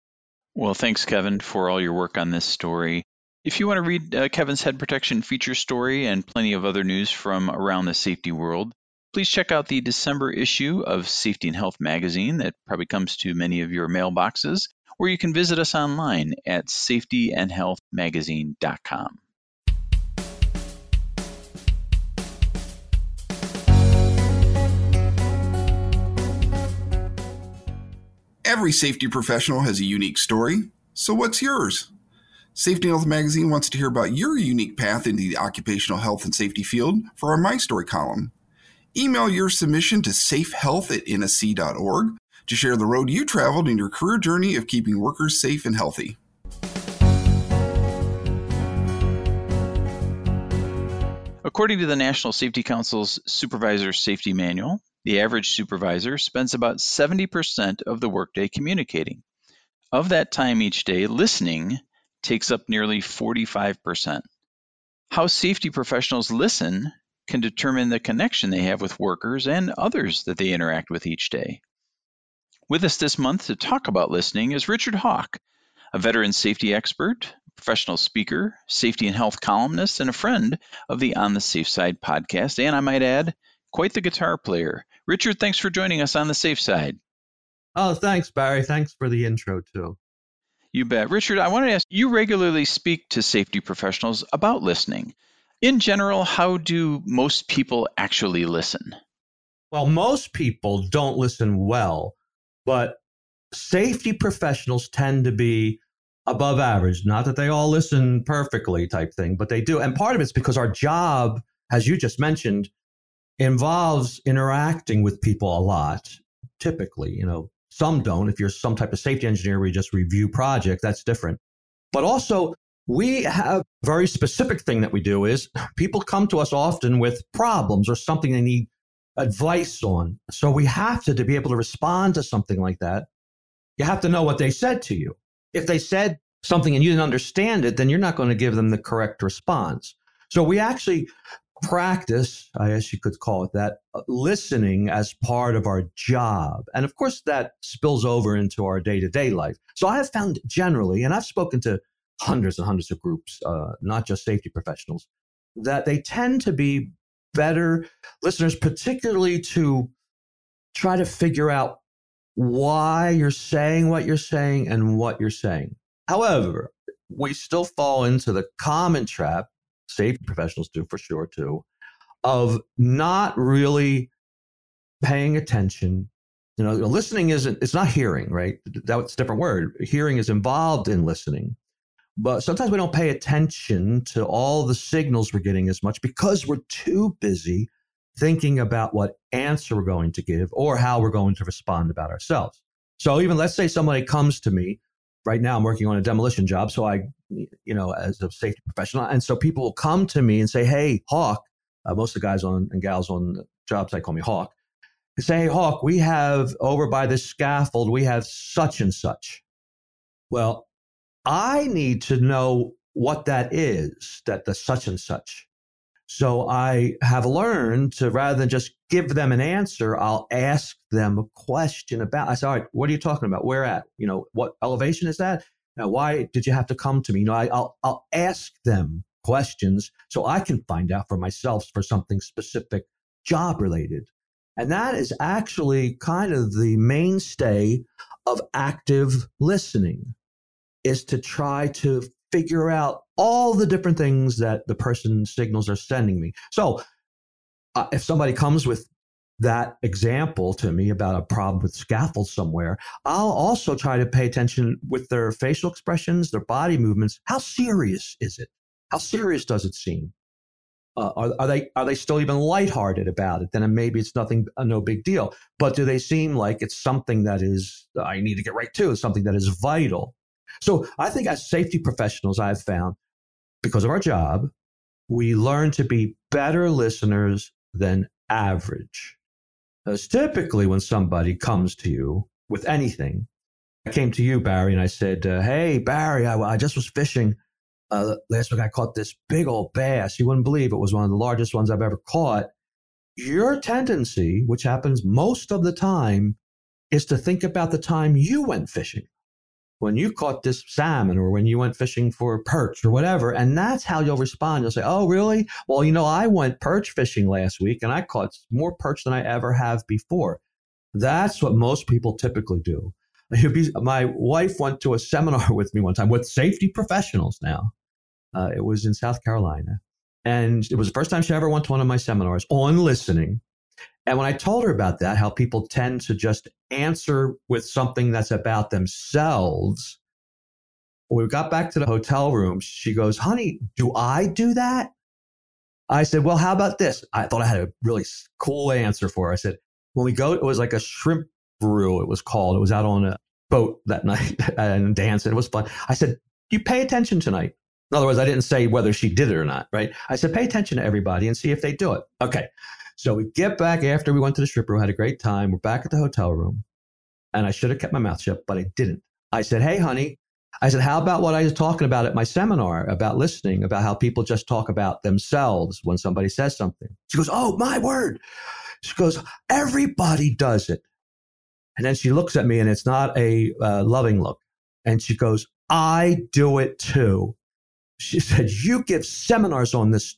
Well, 0.56 0.74
thanks, 0.74 1.06
Kevin, 1.06 1.40
for 1.40 1.70
all 1.70 1.80
your 1.80 1.94
work 1.94 2.18
on 2.18 2.32
this 2.32 2.46
story. 2.46 3.04
If 3.44 3.60
you 3.60 3.68
want 3.68 3.78
to 3.78 3.82
read 3.82 4.16
uh, 4.16 4.30
Kevin's 4.30 4.64
head 4.64 4.80
protection 4.80 5.22
feature 5.22 5.56
story 5.56 6.08
and 6.08 6.26
plenty 6.26 6.54
of 6.54 6.66
other 6.66 6.84
news 6.84 7.12
from 7.12 7.52
around 7.52 7.86
the 7.86 7.94
safety 7.94 8.32
world, 8.32 8.74
Please 9.14 9.30
check 9.30 9.52
out 9.52 9.68
the 9.68 9.80
December 9.80 10.32
issue 10.32 10.82
of 10.82 11.08
Safety 11.08 11.48
and 11.48 11.56
Health 11.56 11.78
magazine 11.80 12.38
that 12.38 12.56
probably 12.66 12.88
comes 12.88 13.18
to 13.18 13.36
many 13.36 13.62
of 13.62 13.72
your 13.72 13.88
mailboxes, 13.88 14.70
or 14.98 15.08
you 15.08 15.20
can 15.20 15.36
visit 15.36 15.60
us 15.60 15.76
online 15.76 16.34
at 16.48 16.66
safetyandhealthmagazine.com. 16.66 19.20
Every 28.54 28.72
safety 28.72 29.08
professional 29.08 29.62
has 29.62 29.80
a 29.80 29.84
unique 29.84 30.20
story, 30.20 30.70
so 30.94 31.16
what's 31.16 31.42
yours? 31.42 31.92
Safety 32.54 32.88
Health 32.88 33.08
Magazine 33.08 33.50
wants 33.50 33.68
to 33.70 33.80
hear 33.80 33.88
about 33.88 34.16
your 34.16 34.38
unique 34.38 34.78
path 34.78 35.08
into 35.08 35.24
the 35.24 35.38
occupational 35.38 36.02
health 36.02 36.24
and 36.24 36.36
safety 36.36 36.62
field 36.62 37.00
for 37.16 37.32
our 37.32 37.38
My 37.38 37.58
Story 37.58 37.84
column. 37.84 38.32
Email 38.96 39.28
your 39.28 39.50
submission 39.50 40.04
to 40.04 40.12
safehealth 40.12 40.96
at 40.96 41.04
nsc.org 41.08 42.16
to 42.46 42.56
share 42.56 42.78
the 42.78 42.86
road 42.86 43.10
you 43.10 43.26
traveled 43.26 43.68
in 43.68 43.80
your 43.80 43.90
career 43.90 44.20
journey 44.20 44.56
of 44.56 44.68
keeping 44.68 45.00
workers 45.00 45.42
safe 45.42 45.66
and 45.66 45.76
healthy. 45.76 46.18
According 51.44 51.80
to 51.80 51.88
the 51.88 51.96
National 51.96 52.32
Safety 52.32 52.62
Council's 52.62 53.20
Supervisor 53.26 53.94
Safety 53.94 54.32
Manual, 54.32 54.80
the 55.04 55.22
average 55.22 55.52
supervisor 55.52 56.18
spends 56.18 56.54
about 56.54 56.78
70% 56.78 57.82
of 57.84 58.00
the 58.00 58.10
workday 58.10 58.48
communicating. 58.48 59.24
Of 59.92 60.10
that 60.10 60.32
time 60.32 60.62
each 60.62 60.86
day, 60.86 61.08
listening 61.08 61.80
takes 62.22 62.52
up 62.52 62.62
nearly 62.68 63.00
45%. 63.00 64.22
How 65.12 65.28
safety 65.28 65.70
professionals 65.70 66.32
listen 66.32 66.92
can 67.28 67.42
determine 67.42 67.90
the 67.90 68.00
connection 68.00 68.50
they 68.50 68.64
have 68.64 68.82
with 68.82 69.00
workers 69.00 69.48
and 69.48 69.70
others 69.78 70.24
that 70.24 70.38
they 70.38 70.52
interact 70.54 70.90
with 70.90 71.06
each 71.06 71.30
day. 71.30 71.62
With 72.70 72.84
us 72.84 72.98
this 72.98 73.20
month 73.20 73.48
to 73.48 73.56
talk 73.56 73.88
about 73.88 74.10
listening 74.10 74.54
is 74.54 74.68
Richard 74.68 74.96
Hawk, 74.96 75.38
a 75.94 76.00
veteran 76.00 76.34
safety 76.34 76.74
expert, 76.74 77.34
professional 77.56 77.98
speaker, 77.98 78.56
safety 78.68 79.08
and 79.08 79.16
health 79.16 79.40
columnist, 79.40 80.00
and 80.00 80.10
a 80.10 80.14
friend 80.14 80.58
of 80.90 81.00
the 81.00 81.16
On 81.16 81.34
the 81.34 81.42
Safe 81.42 81.68
Side 81.68 82.02
podcast, 82.02 82.58
and 82.58 82.76
I 82.76 82.80
might 82.80 83.04
add, 83.04 83.36
quite 83.74 83.94
the 83.94 84.02
guitar 84.02 84.38
player. 84.38 84.86
Richard, 85.08 85.40
thanks 85.40 85.58
for 85.58 85.70
joining 85.70 86.02
us 86.02 86.16
on 86.16 86.28
the 86.28 86.34
Safe 86.34 86.60
Side. 86.60 86.98
Oh, 87.76 87.94
thanks, 87.94 88.32
Barry. 88.32 88.64
Thanks 88.64 88.96
for 88.98 89.10
the 89.10 89.26
intro, 89.26 89.62
too. 89.74 89.98
You 90.72 90.86
bet. 90.86 91.10
Richard, 91.10 91.40
I 91.40 91.50
want 91.50 91.66
to 91.66 91.72
ask 91.72 91.86
you 91.90 92.10
regularly 92.10 92.66
speak 92.66 93.10
to 93.10 93.22
safety 93.22 93.60
professionals 93.60 94.24
about 94.32 94.64
listening 94.64 95.14
in 95.62 95.80
general, 95.80 96.26
how 96.26 96.58
do 96.58 97.02
most 97.06 97.48
people 97.48 97.88
actually 97.98 98.46
listen? 98.46 98.96
Well, 99.72 99.86
most 99.86 100.34
people 100.34 100.88
don't 100.90 101.18
listen 101.18 101.58
well, 101.58 102.16
but 102.66 102.98
safety 103.54 104.12
professionals 104.12 104.90
tend 104.90 105.24
to 105.24 105.32
be 105.32 105.80
above 106.26 106.60
average. 106.60 107.04
Not 107.06 107.26
that 107.26 107.38
they 107.38 107.48
all 107.48 107.70
listen 107.70 108.24
perfectly, 108.26 108.88
type 108.88 109.14
thing, 109.14 109.38
but 109.38 109.48
they 109.48 109.62
do. 109.62 109.80
And 109.80 109.96
part 109.96 110.16
of 110.16 110.22
it's 110.22 110.34
because 110.34 110.58
our 110.58 110.68
job 110.68 111.42
as 111.74 111.88
you 111.88 111.98
just 111.98 112.20
mentioned, 112.20 112.70
involves 113.40 114.22
interacting 114.26 115.04
with 115.04 115.22
people 115.22 115.58
a 115.58 115.60
lot, 115.60 116.10
typically. 116.60 117.12
You 117.12 117.26
know, 117.26 117.50
some 117.70 118.02
don't. 118.02 118.30
If 118.30 118.40
you're 118.40 118.50
some 118.50 118.76
type 118.76 118.94
of 118.94 119.00
safety 119.00 119.28
engineer 119.28 119.66
you 119.66 119.72
just 119.72 119.94
review 119.94 120.30
projects, 120.30 120.82
that's 120.82 121.04
different. 121.04 121.40
But 121.92 122.04
also, 122.04 122.54
we 122.88 123.24
have 123.24 123.62
a 123.62 123.64
very 123.86 124.08
specific 124.08 124.62
thing 124.62 124.82
that 124.82 124.92
we 124.92 125.02
do 125.02 125.26
is 125.26 125.50
people 125.78 126.02
come 126.02 126.28
to 126.28 126.40
us 126.40 126.52
often 126.52 127.00
with 127.00 127.24
problems 127.34 127.88
or 127.88 127.96
something 127.96 128.32
they 128.32 128.42
need 128.42 128.68
advice 129.18 129.84
on. 129.84 130.20
So 130.32 130.52
we 130.52 130.66
have 130.66 131.04
to, 131.06 131.14
to 131.14 131.24
be 131.24 131.36
able 131.36 131.52
to 131.52 131.56
respond 131.56 132.16
to 132.16 132.24
something 132.24 132.60
like 132.60 132.80
that, 132.80 133.06
you 133.78 133.86
have 133.86 134.02
to 134.02 134.10
know 134.10 134.24
what 134.24 134.38
they 134.38 134.52
said 134.52 134.82
to 134.84 134.96
you. 134.96 135.16
If 135.54 135.68
they 135.68 135.80
said 135.80 136.20
something 136.44 136.76
and 136.76 136.84
you 136.84 136.90
didn't 136.92 137.04
understand 137.04 137.64
it, 137.64 137.78
then 137.78 137.90
you're 137.90 138.00
not 138.00 138.16
going 138.16 138.30
to 138.30 138.36
give 138.36 138.56
them 138.56 138.70
the 138.70 138.78
correct 138.78 139.24
response. 139.24 139.96
So 140.30 140.44
we 140.44 140.60
actually 140.60 141.08
practice, 141.64 142.50
I 142.58 142.70
guess 142.70 142.94
you 142.94 143.00
could 143.00 143.20
call 143.20 143.44
it 143.44 143.52
that, 143.54 143.78
uh, 143.94 144.02
listening 144.08 144.90
as 144.90 145.16
part 145.24 145.56
of 145.56 145.66
our 145.66 145.84
job. 145.96 146.66
And 146.76 146.86
of 146.86 146.96
course, 146.96 147.22
that 147.26 147.54
spills 147.62 148.06
over 148.06 148.36
into 148.36 148.66
our 148.66 148.80
day 148.80 149.00
to 149.00 149.10
day 149.10 149.32
life. 149.32 149.58
So 149.76 149.88
I 149.88 149.98
have 149.98 150.12
found 150.12 150.40
generally, 150.46 151.04
and 151.04 151.14
I've 151.14 151.26
spoken 151.26 151.62
to 151.62 151.80
hundreds 152.22 152.58
and 152.60 152.66
hundreds 152.66 152.92
of 152.92 153.02
groups, 153.02 153.40
uh, 153.46 153.74
not 153.82 154.06
just 154.06 154.24
safety 154.24 154.50
professionals, 154.50 155.08
that 155.56 155.86
they 155.86 156.02
tend 156.02 156.42
to 156.42 156.52
be 156.52 156.92
better 157.34 157.88
listeners, 158.22 158.56
particularly 158.56 159.40
to 159.40 159.90
try 160.76 160.96
to 160.96 161.06
figure 161.06 161.50
out 161.50 161.80
why 162.36 163.10
you're 163.10 163.32
saying 163.32 163.90
what 163.90 164.06
you're 164.06 164.18
saying 164.18 164.68
and 164.68 164.98
what 164.98 165.20
you're 165.20 165.30
saying. 165.30 165.76
However, 166.08 166.72
we 167.16 167.34
still 167.34 167.66
fall 167.66 168.06
into 168.06 168.32
the 168.32 168.46
common 168.60 169.06
trap, 169.06 169.48
safety 169.96 170.24
professionals 170.26 170.70
do 170.70 170.86
for 170.90 170.98
sure 170.98 171.28
too, 171.28 171.64
of 172.24 172.60
not 172.78 173.38
really 173.38 174.10
paying 175.04 175.38
attention. 175.38 176.10
You 176.58 176.66
know, 176.66 176.74
listening 176.74 177.30
isn't, 177.30 177.58
it's 177.62 177.74
not 177.74 177.88
hearing, 177.88 178.32
right? 178.32 178.58
That's 178.66 179.14
a 179.14 179.16
different 179.16 179.42
word. 179.42 179.76
Hearing 179.82 180.18
is 180.18 180.30
involved 180.30 180.88
in 180.88 181.06
listening. 181.06 181.56
But 182.16 182.42
sometimes 182.42 182.70
we 182.70 182.78
don't 182.78 182.94
pay 182.94 183.10
attention 183.10 184.04
to 184.06 184.24
all 184.26 184.66
the 184.66 184.76
signals 184.76 185.34
we're 185.34 185.40
getting 185.40 185.68
as 185.68 185.82
much 185.82 186.00
because 186.02 186.46
we're 186.46 186.62
too 186.70 187.18
busy 187.20 187.70
thinking 188.20 188.60
about 188.60 188.94
what 188.94 189.14
answer 189.32 189.76
we're 189.76 189.82
going 189.82 190.12
to 190.12 190.22
give 190.22 190.50
or 190.54 190.78
how 190.78 191.00
we're 191.00 191.10
going 191.10 191.34
to 191.36 191.44
respond 191.44 191.90
about 191.90 192.12
ourselves. 192.12 192.62
So 192.98 193.20
even 193.20 193.36
let's 193.38 193.56
say 193.56 193.68
somebody 193.68 194.04
comes 194.04 194.40
to 194.42 194.52
me 194.52 194.80
right 195.26 195.42
now, 195.42 195.58
I'm 195.58 195.64
working 195.64 195.88
on 195.88 195.98
a 195.98 196.02
demolition 196.02 196.48
job. 196.48 196.72
So 196.72 196.86
I, 196.86 197.04
you 197.30 197.74
know, 197.74 197.92
as 197.92 198.22
a 198.22 198.32
safety 198.32 198.62
professional. 198.66 199.06
And 199.06 199.24
so 199.24 199.36
people 199.36 199.64
will 199.64 199.74
come 199.74 200.08
to 200.08 200.22
me 200.22 200.40
and 200.40 200.50
say, 200.50 200.66
Hey, 200.66 201.04
Hawk, 201.08 201.44
uh, 201.86 201.94
most 201.94 202.16
of 202.16 202.22
the 202.22 202.28
guys 202.28 202.44
on 202.44 202.70
and 202.72 202.82
gals 202.82 203.10
on 203.10 203.44
jobs, 203.68 203.94
I 203.94 204.00
call 204.00 204.14
me 204.14 204.22
Hawk. 204.22 204.52
They 205.18 205.24
say, 205.24 205.42
Hey, 205.42 205.48
Hawk, 205.48 205.84
we 205.84 205.98
have 206.00 206.56
over 206.60 206.88
by 206.88 207.08
this 207.08 207.26
scaffold, 207.26 207.90
we 207.90 208.04
have 208.04 208.26
such 208.26 208.82
and 208.82 208.94
such. 208.94 209.44
Well, 210.30 210.68
I 211.26 211.68
need 211.68 212.02
to 212.04 212.18
know 212.18 212.74
what 212.94 213.26
that 213.26 213.54
is, 213.54 214.22
that 214.26 214.46
the 214.46 214.54
such 214.54 214.88
and 214.88 215.00
such. 215.00 215.48
So 216.16 216.48
I 216.48 216.94
have 217.02 217.26
learned 217.26 217.94
to 217.94 218.12
rather 218.12 218.38
than 218.38 218.48
just 218.48 218.76
give 218.92 219.16
them 219.16 219.32
an 219.32 219.42
answer, 219.42 219.98
I'll 219.98 220.28
ask 220.30 220.78
them 220.92 221.18
a 221.18 221.24
question 221.34 222.02
about. 222.02 222.28
I 222.28 222.36
said, 222.36 222.48
all 222.48 222.54
right, 222.54 222.68
what 222.72 222.88
are 222.88 222.92
you 222.92 223.00
talking 223.00 223.26
about? 223.26 223.46
Where 223.46 223.64
at? 223.64 223.86
You 223.98 224.06
know, 224.06 224.28
what 224.32 224.54
elevation 224.62 225.08
is 225.08 225.18
that? 225.18 225.44
Now, 225.76 225.88
why 225.88 226.30
did 226.32 226.46
you 226.46 226.54
have 226.54 226.68
to 226.68 226.76
come 226.76 227.02
to 227.02 227.14
me? 227.14 227.22
You 227.22 227.26
know, 227.26 227.34
I, 227.34 227.46
will 227.46 227.78
I'll 227.82 228.06
ask 228.14 228.52
them 228.64 229.04
questions 229.24 229.90
so 230.10 230.28
I 230.28 230.40
can 230.40 230.64
find 230.68 230.92
out 230.92 231.08
for 231.08 231.18
myself 231.18 231.66
for 231.74 231.82
something 231.82 232.22
specific, 232.22 232.84
job 233.26 233.60
related. 233.60 234.06
And 234.56 234.72
that 234.72 234.94
is 234.94 235.14
actually 235.20 235.96
kind 235.96 236.32
of 236.32 236.54
the 236.54 236.78
mainstay 236.78 237.86
of 238.28 238.40
active 238.54 239.28
listening 239.40 240.14
is 240.84 241.06
to 241.06 241.18
try 241.18 241.70
to 241.70 242.04
figure 242.32 242.70
out 242.70 243.02
all 243.18 243.54
the 243.54 243.66
different 243.66 243.98
things 243.98 244.38
that 244.38 244.66
the 244.68 244.76
person 244.76 245.26
signals 245.26 245.70
are 245.70 245.76
sending 245.76 246.20
me. 246.20 246.34
So 246.52 246.82
uh, 247.76 247.88
if 247.92 248.04
somebody 248.04 248.34
comes 248.34 248.66
with 248.66 248.88
that 249.40 249.78
example 249.84 250.54
to 250.54 250.72
me 250.72 250.90
about 250.90 251.16
a 251.16 251.22
problem 251.22 251.62
with 251.62 251.74
scaffold 251.74 252.28
somewhere, 252.28 252.78
I'll 253.06 253.32
also 253.32 253.76
try 253.76 253.98
to 253.98 254.06
pay 254.06 254.26
attention 254.26 254.80
with 254.88 255.10
their 255.10 255.32
facial 255.32 255.70
expressions, 255.70 256.32
their 256.32 256.46
body 256.46 256.78
movements. 256.78 257.20
How 257.26 257.40
serious 257.40 258.16
is 258.20 258.40
it? 258.40 258.50
How 258.92 259.00
serious 259.00 259.46
does 259.46 259.66
it 259.66 259.74
seem? 259.74 260.14
Uh, 260.96 261.12
are, 261.16 261.34
are, 261.40 261.48
they 261.48 261.70
are 261.76 261.86
they 261.86 261.96
still 261.96 262.22
even 262.22 262.38
lighthearted 262.38 263.08
about 263.08 263.42
it? 263.42 263.50
Then 263.52 263.74
maybe 263.74 264.00
it's 264.00 264.16
nothing, 264.16 264.46
uh, 264.58 264.64
no 264.64 264.80
big 264.80 265.04
deal. 265.04 265.34
But 265.58 265.76
do 265.76 265.86
they 265.86 265.98
seem 265.98 266.36
like 266.36 266.62
it's 266.62 266.82
something 266.82 267.24
that 267.24 267.42
is 267.42 267.88
I 268.00 268.22
need 268.22 268.36
to 268.36 268.44
get 268.44 268.54
right 268.54 268.72
to, 268.76 268.96
something 268.96 269.24
that 269.24 269.34
is 269.34 269.48
vital? 269.48 270.14
So 270.62 270.88
I 270.98 271.10
think 271.10 271.28
as 271.28 271.50
safety 271.50 271.80
professionals, 271.80 272.40
I've 272.40 272.62
found 272.62 272.96
because 273.62 273.84
of 273.84 273.90
our 273.90 274.00
job, 274.00 274.50
we 275.10 275.36
learn 275.36 275.72
to 275.72 275.84
be 275.84 276.16
better 276.32 276.70
listeners 276.70 277.52
than 277.74 278.08
average. 278.30 279.18
Because 279.84 280.08
typically, 280.08 280.66
when 280.66 280.80
somebody 280.80 281.36
comes 281.36 281.76
to 281.78 281.90
you 281.90 282.28
with 282.50 282.68
anything, 282.68 283.28
I 283.86 283.92
came 283.92 284.12
to 284.12 284.24
you, 284.24 284.40
Barry, 284.40 284.72
and 284.72 284.82
I 284.82 284.86
said, 284.86 285.26
uh, 285.26 285.42
Hey, 285.42 285.78
Barry, 285.80 286.26
I, 286.26 286.40
I, 286.40 286.58
just 286.58 286.76
was 286.76 286.90
fishing. 286.90 287.36
Uh, 287.92 288.16
last 288.30 288.52
week 288.52 288.62
I 288.62 288.70
caught 288.70 288.96
this 288.96 289.14
big 289.28 289.48
old 289.48 289.74
bass. 289.74 290.20
You 290.20 290.28
wouldn't 290.28 290.46
believe 290.46 290.72
it 290.72 290.78
was 290.78 290.94
one 290.94 291.04
of 291.04 291.10
the 291.10 291.18
largest 291.18 291.54
ones 291.54 291.70
I've 291.70 291.82
ever 291.82 292.00
caught. 292.08 292.46
Your 293.18 293.60
tendency, 293.60 294.44
which 294.48 294.64
happens 294.64 295.04
most 295.04 295.52
of 295.52 295.64
the 295.64 295.74
time, 295.74 296.38
is 296.92 297.06
to 297.08 297.18
think 297.18 297.44
about 297.44 297.72
the 297.72 297.78
time 297.78 298.16
you 298.16 298.44
went 298.44 298.70
fishing 298.70 299.06
when 299.80 299.98
you 299.98 300.12
caught 300.12 300.44
this 300.44 300.64
salmon 300.68 301.18
or 301.18 301.32
when 301.32 301.46
you 301.46 301.60
went 301.60 301.76
fishing 301.76 302.12
for 302.12 302.42
perch 302.44 302.84
or 302.86 302.92
whatever. 302.92 303.32
And 303.32 303.58
that's 303.58 303.84
how 303.84 304.00
you'll 304.00 304.18
respond. 304.18 304.64
You'll 304.64 304.72
say, 304.72 304.84
Oh, 304.84 305.08
really? 305.08 305.48
Well, 305.68 305.84
you 305.84 305.92
know, 305.92 306.06
I 306.06 306.28
went 306.28 306.62
perch 306.62 306.92
fishing 306.92 307.28
last 307.28 307.60
week 307.60 307.80
and 307.82 307.92
I 307.92 308.02
caught 308.02 308.38
more 308.52 308.76
perch 308.76 309.04
than 309.04 309.14
I 309.14 309.24
ever 309.24 309.54
have 309.54 309.86
before. 309.88 310.40
That's 310.94 311.42
what 311.42 311.56
most 311.56 311.88
people 311.88 312.16
typically 312.16 312.62
do. 312.64 312.94
My 313.76 314.06
wife 314.06 314.60
went 314.60 314.80
to 314.82 314.94
a 314.94 315.00
seminar 315.00 315.48
with 315.54 315.74
me 315.74 315.82
one 315.82 315.96
time 315.96 316.10
with 316.10 316.26
safety 316.26 316.70
professionals 316.70 317.40
now. 317.42 317.72
Uh, 318.36 318.50
it 318.56 318.66
was 318.66 318.86
in 318.86 318.94
South 318.94 319.24
Carolina. 319.24 319.80
And 320.26 320.66
it 320.72 320.76
was 320.76 320.88
the 320.88 320.94
first 320.94 321.12
time 321.12 321.22
she 321.22 321.34
ever 321.34 321.50
went 321.50 321.66
to 321.66 321.72
one 321.72 321.82
of 321.82 321.88
my 321.88 321.98
seminars 321.98 322.46
on 322.50 322.78
listening. 322.78 323.42
And 324.06 324.18
when 324.18 324.28
I 324.28 324.34
told 324.34 324.64
her 324.64 324.72
about 324.72 325.00
that, 325.00 325.18
how 325.18 325.30
people 325.30 325.68
tend 325.68 326.02
to 326.02 326.14
just 326.14 326.48
answer 326.72 327.36
with 327.48 327.66
something 327.66 328.12
that's 328.12 328.32
about 328.32 328.70
themselves, 328.70 330.00
when 331.08 331.24
we 331.24 331.30
got 331.30 331.52
back 331.52 331.72
to 331.72 331.80
the 331.80 331.86
hotel 331.86 332.32
room, 332.32 332.60
she 332.60 332.94
goes, 332.94 333.18
Honey, 333.18 333.60
do 333.76 333.94
I 333.96 334.28
do 334.28 334.54
that? 334.56 334.92
I 335.90 336.04
said, 336.04 336.24
Well, 336.24 336.38
how 336.38 336.54
about 336.54 336.80
this? 336.80 337.06
I 337.14 337.24
thought 337.24 337.42
I 337.42 337.46
had 337.46 337.62
a 337.62 337.68
really 337.84 338.04
cool 338.40 338.72
answer 338.72 339.08
for 339.08 339.28
her. 339.28 339.34
I 339.34 339.38
said, 339.38 339.58
When 339.94 340.06
we 340.06 340.12
go, 340.12 340.34
it 340.34 340.44
was 340.44 340.60
like 340.60 340.74
a 340.74 340.80
shrimp 340.80 341.28
brew, 341.60 342.02
it 342.02 342.08
was 342.08 342.22
called. 342.22 342.58
It 342.58 342.60
was 342.60 342.72
out 342.72 342.86
on 342.86 343.06
a 343.06 343.18
boat 343.50 343.80
that 343.86 344.06
night 344.06 344.36
and 344.58 344.96
dancing. 344.96 345.32
It 345.32 345.36
was 345.36 345.48
fun. 345.48 345.70
I 345.88 345.94
said, 345.94 346.18
You 346.50 346.60
pay 346.60 346.82
attention 346.82 347.20
tonight. 347.20 347.54
In 347.92 347.98
other 347.98 348.08
words, 348.08 348.18
I 348.18 348.26
didn't 348.26 348.42
say 348.44 348.66
whether 348.66 348.92
she 348.92 349.08
did 349.08 349.30
it 349.30 349.36
or 349.36 349.46
not, 349.46 349.68
right? 349.72 349.94
I 350.10 350.16
said, 350.16 350.34
Pay 350.34 350.46
attention 350.46 350.78
to 350.78 350.84
everybody 350.84 351.28
and 351.28 351.38
see 351.38 351.52
if 351.52 351.62
they 351.62 351.74
do 351.74 351.94
it. 351.94 352.04
Okay. 352.22 352.48
So 352.96 353.14
we 353.14 353.26
get 353.36 353.58
back 353.58 353.84
after 353.84 354.14
we 354.14 354.20
went 354.20 354.36
to 354.36 354.42
the 354.42 354.48
strip 354.48 354.70
room, 354.70 354.80
had 354.80 354.90
a 354.90 354.94
great 354.94 355.20
time. 355.20 355.52
We're 355.52 355.58
back 355.60 355.86
at 355.86 355.92
the 355.92 355.98
hotel 355.98 356.32
room. 356.34 356.64
And 357.34 357.46
I 357.46 357.52
should 357.52 357.70
have 357.72 357.80
kept 357.80 357.94
my 357.94 358.00
mouth 358.00 358.22
shut, 358.22 358.46
but 358.48 358.58
I 358.58 358.66
didn't. 358.76 359.02
I 359.32 359.42
said, 359.42 359.62
Hey, 359.62 359.78
honey, 359.78 360.20
I 360.62 360.70
said, 360.70 360.82
How 360.82 361.02
about 361.02 361.22
what 361.22 361.34
I 361.34 361.44
was 361.44 361.54
talking 361.54 361.86
about 361.86 362.06
at 362.06 362.16
my 362.16 362.24
seminar 362.24 362.86
about 362.86 363.18
listening, 363.18 363.64
about 363.64 363.84
how 363.84 363.96
people 363.96 364.24
just 364.24 364.48
talk 364.48 364.70
about 364.70 365.02
themselves 365.04 365.80
when 365.84 365.98
somebody 365.98 366.30
says 366.30 366.56
something? 366.56 366.90
She 367.08 367.18
goes, 367.18 367.30
Oh, 367.32 367.58
my 367.58 367.80
word. 367.80 368.20
She 368.82 368.94
goes, 368.96 369.22
Everybody 369.50 370.36
does 370.36 370.70
it. 370.70 370.82
And 371.78 371.86
then 371.86 371.96
she 371.96 372.12
looks 372.12 372.36
at 372.36 372.46
me 372.46 372.60
and 372.60 372.70
it's 372.70 372.86
not 372.86 373.18
a 373.18 373.54
uh, 373.62 373.84
loving 373.84 374.22
look. 374.22 374.40
And 374.86 375.02
she 375.02 375.16
goes, 375.16 375.48
I 375.70 376.18
do 376.32 376.60
it 376.60 376.78
too. 376.78 377.36
She 378.00 378.20
said, 378.22 378.50
You 378.50 378.84
give 378.84 379.06
seminars 379.06 379.74
on 379.74 379.92
this 379.92 380.18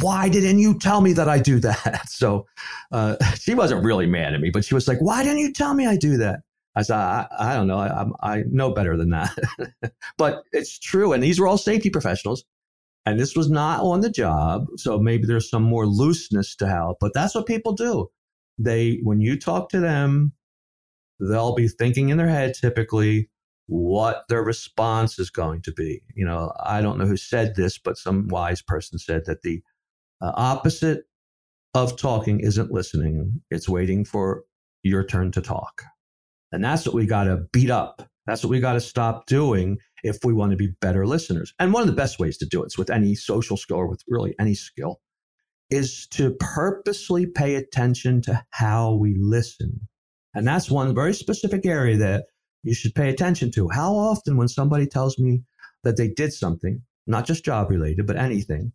why 0.00 0.28
didn't 0.28 0.58
you 0.58 0.78
tell 0.78 1.00
me 1.00 1.12
that 1.14 1.28
I 1.28 1.38
do 1.38 1.60
that? 1.60 2.02
So 2.08 2.46
uh, 2.92 3.16
she 3.40 3.54
wasn't 3.54 3.84
really 3.84 4.06
mad 4.06 4.34
at 4.34 4.40
me, 4.40 4.50
but 4.50 4.64
she 4.64 4.74
was 4.74 4.88
like, 4.88 4.98
why 5.00 5.22
didn't 5.22 5.38
you 5.38 5.52
tell 5.52 5.74
me 5.74 5.86
I 5.86 5.96
do 5.96 6.16
that? 6.18 6.40
I 6.74 6.82
said, 6.82 6.96
I, 6.96 7.26
I 7.38 7.54
don't 7.54 7.66
know. 7.66 7.78
I, 7.78 8.06
I 8.22 8.42
know 8.50 8.70
better 8.70 8.96
than 8.96 9.10
that. 9.10 9.36
but 10.18 10.42
it's 10.52 10.78
true. 10.78 11.12
And 11.12 11.22
these 11.22 11.40
were 11.40 11.46
all 11.46 11.58
safety 11.58 11.90
professionals. 11.90 12.44
And 13.06 13.18
this 13.18 13.36
was 13.36 13.48
not 13.48 13.80
on 13.80 14.00
the 14.00 14.10
job. 14.10 14.66
So 14.76 14.98
maybe 14.98 15.26
there's 15.26 15.48
some 15.48 15.62
more 15.62 15.86
looseness 15.86 16.56
to 16.56 16.68
how, 16.68 16.96
but 17.00 17.14
that's 17.14 17.34
what 17.34 17.46
people 17.46 17.72
do. 17.72 18.08
They, 18.58 19.00
when 19.02 19.20
you 19.20 19.38
talk 19.38 19.70
to 19.70 19.80
them, 19.80 20.32
they'll 21.20 21.54
be 21.54 21.68
thinking 21.68 22.08
in 22.10 22.18
their 22.18 22.28
head 22.28 22.54
typically 22.54 23.30
what 23.66 24.24
their 24.28 24.42
response 24.42 25.18
is 25.18 25.30
going 25.30 25.62
to 25.62 25.72
be. 25.72 26.02
You 26.14 26.24
know, 26.24 26.52
I 26.60 26.80
don't 26.80 26.98
know 26.98 27.06
who 27.06 27.16
said 27.16 27.54
this, 27.54 27.78
but 27.78 27.98
some 27.98 28.28
wise 28.28 28.62
person 28.62 28.98
said 28.98 29.24
that 29.26 29.42
the 29.42 29.62
Uh, 30.20 30.32
opposite 30.34 31.04
of 31.74 31.96
talking 31.96 32.40
isn't 32.40 32.72
listening, 32.72 33.40
it's 33.50 33.68
waiting 33.68 34.04
for 34.04 34.44
your 34.82 35.04
turn 35.04 35.30
to 35.32 35.42
talk. 35.42 35.82
And 36.52 36.64
that's 36.64 36.86
what 36.86 36.94
we 36.94 37.06
got 37.06 37.24
to 37.24 37.44
beat 37.52 37.70
up. 37.70 38.08
That's 38.26 38.42
what 38.42 38.50
we 38.50 38.60
got 38.60 38.74
to 38.74 38.80
stop 38.80 39.26
doing 39.26 39.78
if 40.02 40.18
we 40.24 40.32
want 40.32 40.52
to 40.52 40.56
be 40.56 40.68
better 40.80 41.06
listeners. 41.06 41.52
And 41.58 41.72
one 41.72 41.82
of 41.82 41.86
the 41.86 41.94
best 41.94 42.18
ways 42.18 42.38
to 42.38 42.46
do 42.46 42.62
it 42.62 42.68
is 42.68 42.78
with 42.78 42.90
any 42.90 43.14
social 43.14 43.56
skill 43.56 43.78
or 43.78 43.88
with 43.88 44.02
really 44.08 44.34
any 44.38 44.54
skill 44.54 45.00
is 45.70 46.06
to 46.08 46.34
purposely 46.38 47.26
pay 47.26 47.56
attention 47.56 48.22
to 48.22 48.44
how 48.50 48.94
we 48.94 49.16
listen. 49.18 49.80
And 50.34 50.46
that's 50.46 50.70
one 50.70 50.94
very 50.94 51.14
specific 51.14 51.66
area 51.66 51.96
that 51.96 52.26
you 52.62 52.74
should 52.74 52.94
pay 52.94 53.08
attention 53.08 53.50
to. 53.52 53.68
How 53.68 53.94
often, 53.94 54.36
when 54.36 54.48
somebody 54.48 54.86
tells 54.86 55.18
me 55.18 55.42
that 55.82 55.96
they 55.96 56.08
did 56.08 56.32
something, 56.32 56.82
not 57.06 57.26
just 57.26 57.44
job 57.44 57.70
related, 57.70 58.06
but 58.06 58.16
anything, 58.16 58.72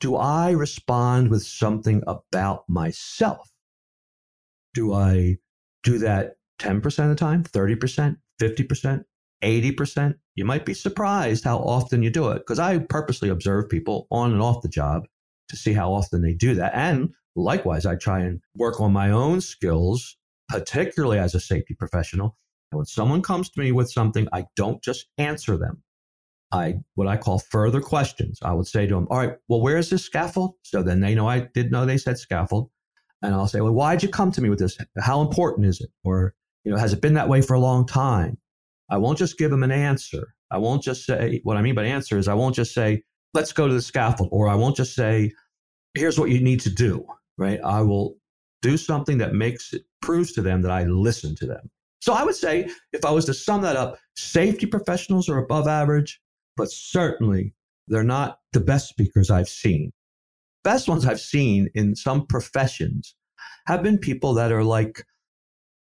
do 0.00 0.16
I 0.16 0.50
respond 0.50 1.30
with 1.30 1.42
something 1.42 2.02
about 2.06 2.64
myself? 2.68 3.50
Do 4.72 4.94
I 4.94 5.36
do 5.82 5.98
that 5.98 6.36
10% 6.60 6.84
of 6.86 7.08
the 7.10 7.14
time, 7.14 7.44
30%, 7.44 8.16
50%, 8.40 9.04
80%? 9.42 10.14
You 10.34 10.44
might 10.44 10.64
be 10.64 10.74
surprised 10.74 11.44
how 11.44 11.58
often 11.58 12.02
you 12.02 12.10
do 12.10 12.30
it 12.30 12.38
because 12.38 12.58
I 12.58 12.78
purposely 12.78 13.28
observe 13.28 13.68
people 13.68 14.06
on 14.10 14.32
and 14.32 14.40
off 14.40 14.62
the 14.62 14.68
job 14.68 15.06
to 15.50 15.56
see 15.56 15.74
how 15.74 15.92
often 15.92 16.22
they 16.22 16.32
do 16.32 16.54
that. 16.54 16.72
And 16.74 17.10
likewise, 17.36 17.84
I 17.84 17.96
try 17.96 18.20
and 18.20 18.40
work 18.56 18.80
on 18.80 18.92
my 18.92 19.10
own 19.10 19.40
skills, 19.40 20.16
particularly 20.48 21.18
as 21.18 21.34
a 21.34 21.40
safety 21.40 21.74
professional. 21.74 22.36
And 22.72 22.78
when 22.78 22.86
someone 22.86 23.20
comes 23.20 23.50
to 23.50 23.60
me 23.60 23.72
with 23.72 23.90
something, 23.90 24.28
I 24.32 24.46
don't 24.56 24.82
just 24.82 25.08
answer 25.18 25.58
them. 25.58 25.82
I 26.52 26.80
what 26.94 27.06
I 27.06 27.16
call 27.16 27.38
further 27.38 27.80
questions. 27.80 28.38
I 28.42 28.52
would 28.52 28.66
say 28.66 28.86
to 28.86 28.94
them, 28.94 29.06
"All 29.10 29.18
right, 29.18 29.36
well, 29.48 29.60
where 29.60 29.76
is 29.76 29.90
this 29.90 30.04
scaffold?" 30.04 30.54
So 30.62 30.82
then 30.82 31.00
they 31.00 31.14
know 31.14 31.28
I 31.28 31.48
did 31.54 31.70
know 31.70 31.86
they 31.86 31.98
said 31.98 32.18
scaffold, 32.18 32.70
and 33.22 33.34
I'll 33.34 33.46
say, 33.46 33.60
"Well, 33.60 33.72
why'd 33.72 34.02
you 34.02 34.08
come 34.08 34.32
to 34.32 34.40
me 34.40 34.50
with 34.50 34.58
this? 34.58 34.76
How 34.98 35.20
important 35.20 35.66
is 35.66 35.80
it? 35.80 35.90
Or 36.04 36.34
you 36.64 36.72
know, 36.72 36.78
has 36.78 36.92
it 36.92 37.00
been 37.00 37.14
that 37.14 37.28
way 37.28 37.40
for 37.40 37.54
a 37.54 37.60
long 37.60 37.86
time?" 37.86 38.38
I 38.90 38.98
won't 38.98 39.18
just 39.18 39.38
give 39.38 39.50
them 39.52 39.62
an 39.62 39.70
answer. 39.70 40.34
I 40.50 40.58
won't 40.58 40.82
just 40.82 41.04
say 41.06 41.40
what 41.44 41.56
I 41.56 41.62
mean 41.62 41.76
by 41.76 41.84
answer 41.84 42.18
is 42.18 42.26
I 42.26 42.34
won't 42.34 42.56
just 42.56 42.74
say, 42.74 43.04
"Let's 43.34 43.52
go 43.52 43.68
to 43.68 43.74
the 43.74 43.82
scaffold," 43.82 44.30
or 44.32 44.48
I 44.48 44.56
won't 44.56 44.76
just 44.76 44.94
say, 44.94 45.32
"Here's 45.94 46.18
what 46.18 46.30
you 46.30 46.40
need 46.40 46.60
to 46.60 46.70
do." 46.70 47.06
Right? 47.38 47.60
I 47.64 47.82
will 47.82 48.16
do 48.60 48.76
something 48.76 49.18
that 49.18 49.34
makes 49.34 49.72
it 49.72 49.84
proves 50.02 50.32
to 50.32 50.42
them 50.42 50.62
that 50.62 50.72
I 50.72 50.84
listen 50.84 51.36
to 51.36 51.46
them. 51.46 51.70
So 52.00 52.12
I 52.12 52.24
would 52.24 52.34
say, 52.34 52.68
if 52.92 53.04
I 53.04 53.10
was 53.10 53.26
to 53.26 53.34
sum 53.34 53.62
that 53.62 53.76
up, 53.76 53.98
safety 54.16 54.66
professionals 54.66 55.28
are 55.28 55.38
above 55.38 55.68
average 55.68 56.20
but 56.60 56.70
certainly 56.70 57.54
they're 57.88 58.04
not 58.04 58.40
the 58.52 58.60
best 58.60 58.90
speakers 58.90 59.30
I've 59.30 59.48
seen. 59.48 59.92
Best 60.62 60.90
ones 60.90 61.06
I've 61.06 61.18
seen 61.18 61.70
in 61.74 61.96
some 61.96 62.26
professions 62.26 63.14
have 63.66 63.82
been 63.82 63.96
people 63.96 64.34
that 64.34 64.52
are 64.52 64.62
like 64.62 65.06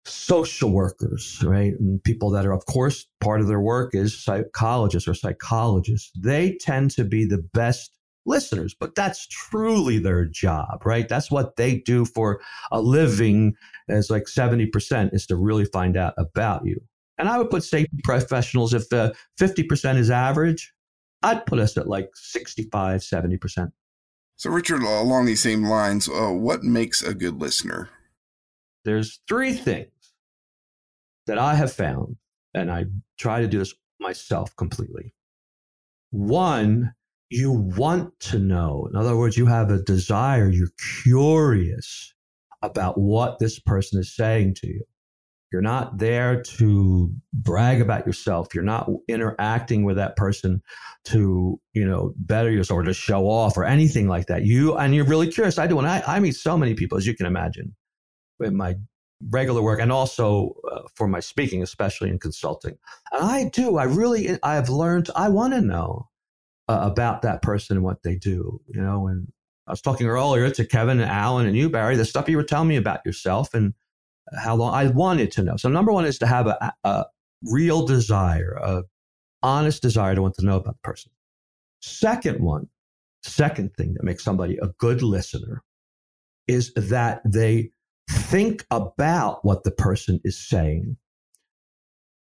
social 0.04 0.70
workers, 0.70 1.42
right? 1.46 1.72
And 1.80 2.04
people 2.04 2.30
that 2.32 2.46
are, 2.46 2.52
of 2.52 2.66
course, 2.66 3.08
part 3.22 3.40
of 3.40 3.48
their 3.48 3.62
work 3.62 3.96
is 3.96 4.22
psychologists 4.22 5.08
or 5.08 5.14
psychologists. 5.14 6.12
They 6.20 6.58
tend 6.60 6.92
to 6.92 7.06
be 7.06 7.24
the 7.24 7.44
best 7.54 7.92
listeners, 8.26 8.76
but 8.78 8.96
that's 8.96 9.26
truly 9.28 9.98
their 9.98 10.26
job, 10.26 10.86
right? 10.86 11.08
That's 11.08 11.32
what 11.32 11.56
they 11.56 11.78
do 11.78 12.04
for 12.04 12.42
a 12.70 12.82
living, 12.82 13.54
as 13.88 14.10
like 14.10 14.26
70% 14.26 15.14
is 15.14 15.26
to 15.28 15.38
really 15.38 15.64
find 15.64 15.96
out 15.96 16.16
about 16.18 16.66
you. 16.66 16.82
And 17.18 17.30
I 17.30 17.38
would 17.38 17.50
put 17.50 17.64
safety 17.64 17.98
professionals, 18.04 18.74
if 18.74 18.92
uh, 18.92 19.14
50% 19.40 19.98
is 19.98 20.10
average, 20.12 20.74
I'd 21.24 21.46
put 21.46 21.60
us 21.60 21.78
at 21.78 21.88
like 21.88 22.10
65, 22.16 23.02
70%. 23.02 23.72
So, 24.38 24.50
Richard, 24.50 24.82
along 24.82 25.26
these 25.26 25.42
same 25.42 25.64
lines, 25.64 26.10
uh, 26.10 26.30
what 26.30 26.62
makes 26.62 27.02
a 27.02 27.14
good 27.14 27.40
listener? 27.40 27.90
There's 28.84 29.22
three 29.28 29.54
things 29.54 29.90
that 31.26 31.40
I 31.40 31.56
have 31.56 31.72
found, 31.72 32.18
and 32.54 32.70
I 32.70 32.86
try 33.18 33.42
to 33.42 33.48
do 33.48 33.60
this 33.60 33.74
myself 34.00 34.56
completely. 34.58 35.14
One, 36.12 36.94
you 37.30 37.52
want 37.52 38.20
to 38.20 38.40
know. 38.40 38.88
In 38.92 38.98
other 38.98 39.16
words, 39.16 39.38
you 39.38 39.46
have 39.46 39.72
a 39.72 39.82
desire, 39.82 40.50
you're 40.50 40.68
curious 41.04 42.14
about 42.62 43.00
what 43.00 43.40
this 43.40 43.60
person 43.60 44.00
is 44.00 44.16
saying 44.16 44.56
to 44.56 44.68
you. 44.68 44.84
You're 45.56 45.62
not 45.62 46.00
there 46.00 46.42
to 46.42 47.10
brag 47.32 47.80
about 47.80 48.06
yourself. 48.06 48.54
You're 48.54 48.66
not 48.66 48.90
interacting 49.08 49.86
with 49.86 49.96
that 49.96 50.18
person 50.18 50.62
to, 51.06 51.58
you 51.72 51.88
know, 51.88 52.14
better 52.18 52.52
yourself 52.52 52.80
or 52.80 52.84
to 52.84 52.94
show 52.94 53.30
off 53.30 53.56
or 53.56 53.64
anything 53.64 54.10
like 54.10 54.26
that. 54.26 54.44
You 54.44 54.76
and 54.76 54.94
you're 54.94 55.06
really 55.06 55.32
curious. 55.32 55.58
I 55.58 55.66
do, 55.68 55.80
and 55.80 55.88
I, 55.88 56.04
I 56.06 56.20
meet 56.20 56.36
so 56.36 56.58
many 56.58 56.74
people 56.74 56.98
as 56.98 57.08
you 57.08 57.16
can 57.16 57.26
imagine, 57.26 57.74
with 58.38 58.52
my 58.52 58.76
regular 59.30 59.62
work 59.62 59.80
and 59.80 59.94
also 59.94 60.58
uh, 60.70 60.82
for 60.94 61.08
my 61.08 61.22
speaking, 61.22 61.64
especially 61.64 62.10
in 62.10 62.20
consulting. 62.20 62.78
And 63.14 63.24
I 63.24 63.48
do. 63.48 63.78
I 63.78 63.86
really, 63.86 64.38
I 64.44 64.56
have 64.56 64.68
learned. 64.68 65.10
I 65.16 65.30
want 65.30 65.54
to 65.54 65.62
know 65.62 66.10
uh, 66.68 66.82
about 66.82 67.22
that 67.22 67.44
person 67.44 67.78
and 67.78 67.86
what 67.86 68.04
they 68.04 68.16
do. 68.18 68.60
You 68.68 68.82
know, 68.82 69.08
and 69.08 69.32
I 69.68 69.72
was 69.72 69.82
talking 69.82 70.08
earlier 70.08 70.50
to 70.50 70.66
Kevin 70.66 71.00
and 71.00 71.10
Alan 71.10 71.48
and 71.48 71.56
you, 71.56 71.70
Barry, 71.70 71.96
the 71.96 72.04
stuff 72.04 72.28
you 72.28 72.36
were 72.36 72.44
telling 72.44 72.68
me 72.68 72.76
about 72.76 73.06
yourself 73.06 73.54
and 73.54 73.74
how 74.38 74.56
long 74.56 74.74
I 74.74 74.88
wanted 74.88 75.32
to 75.34 75.44
know. 75.44 75.58
So 75.58 75.70
number 75.70 75.92
one 75.92 76.06
is 76.06 76.18
to 76.20 76.28
have 76.28 76.48
a, 76.48 76.74
a 76.84 77.06
real 77.44 77.86
desire, 77.86 78.58
a 78.62 78.84
honest 79.44 79.82
desire 79.82 80.16
to 80.16 80.22
want 80.22 80.36
to 80.36 80.46
know 80.46 80.58
about 80.58 80.76
the 80.76 80.90
person. 80.90 81.12
Second 81.82 82.42
one, 82.42 82.68
second 83.24 83.74
thing 83.76 83.94
that 83.94 84.04
makes 84.04 84.24
somebody 84.24 84.58
a 84.58 84.68
good 84.80 85.04
listener 85.04 85.64
is 86.48 86.74
that 86.76 87.22
they 87.26 87.70
think 88.10 88.66
about 88.72 89.44
what 89.44 89.64
the 89.64 89.72
person 89.72 90.20
is 90.24 90.38
saying, 90.38 90.98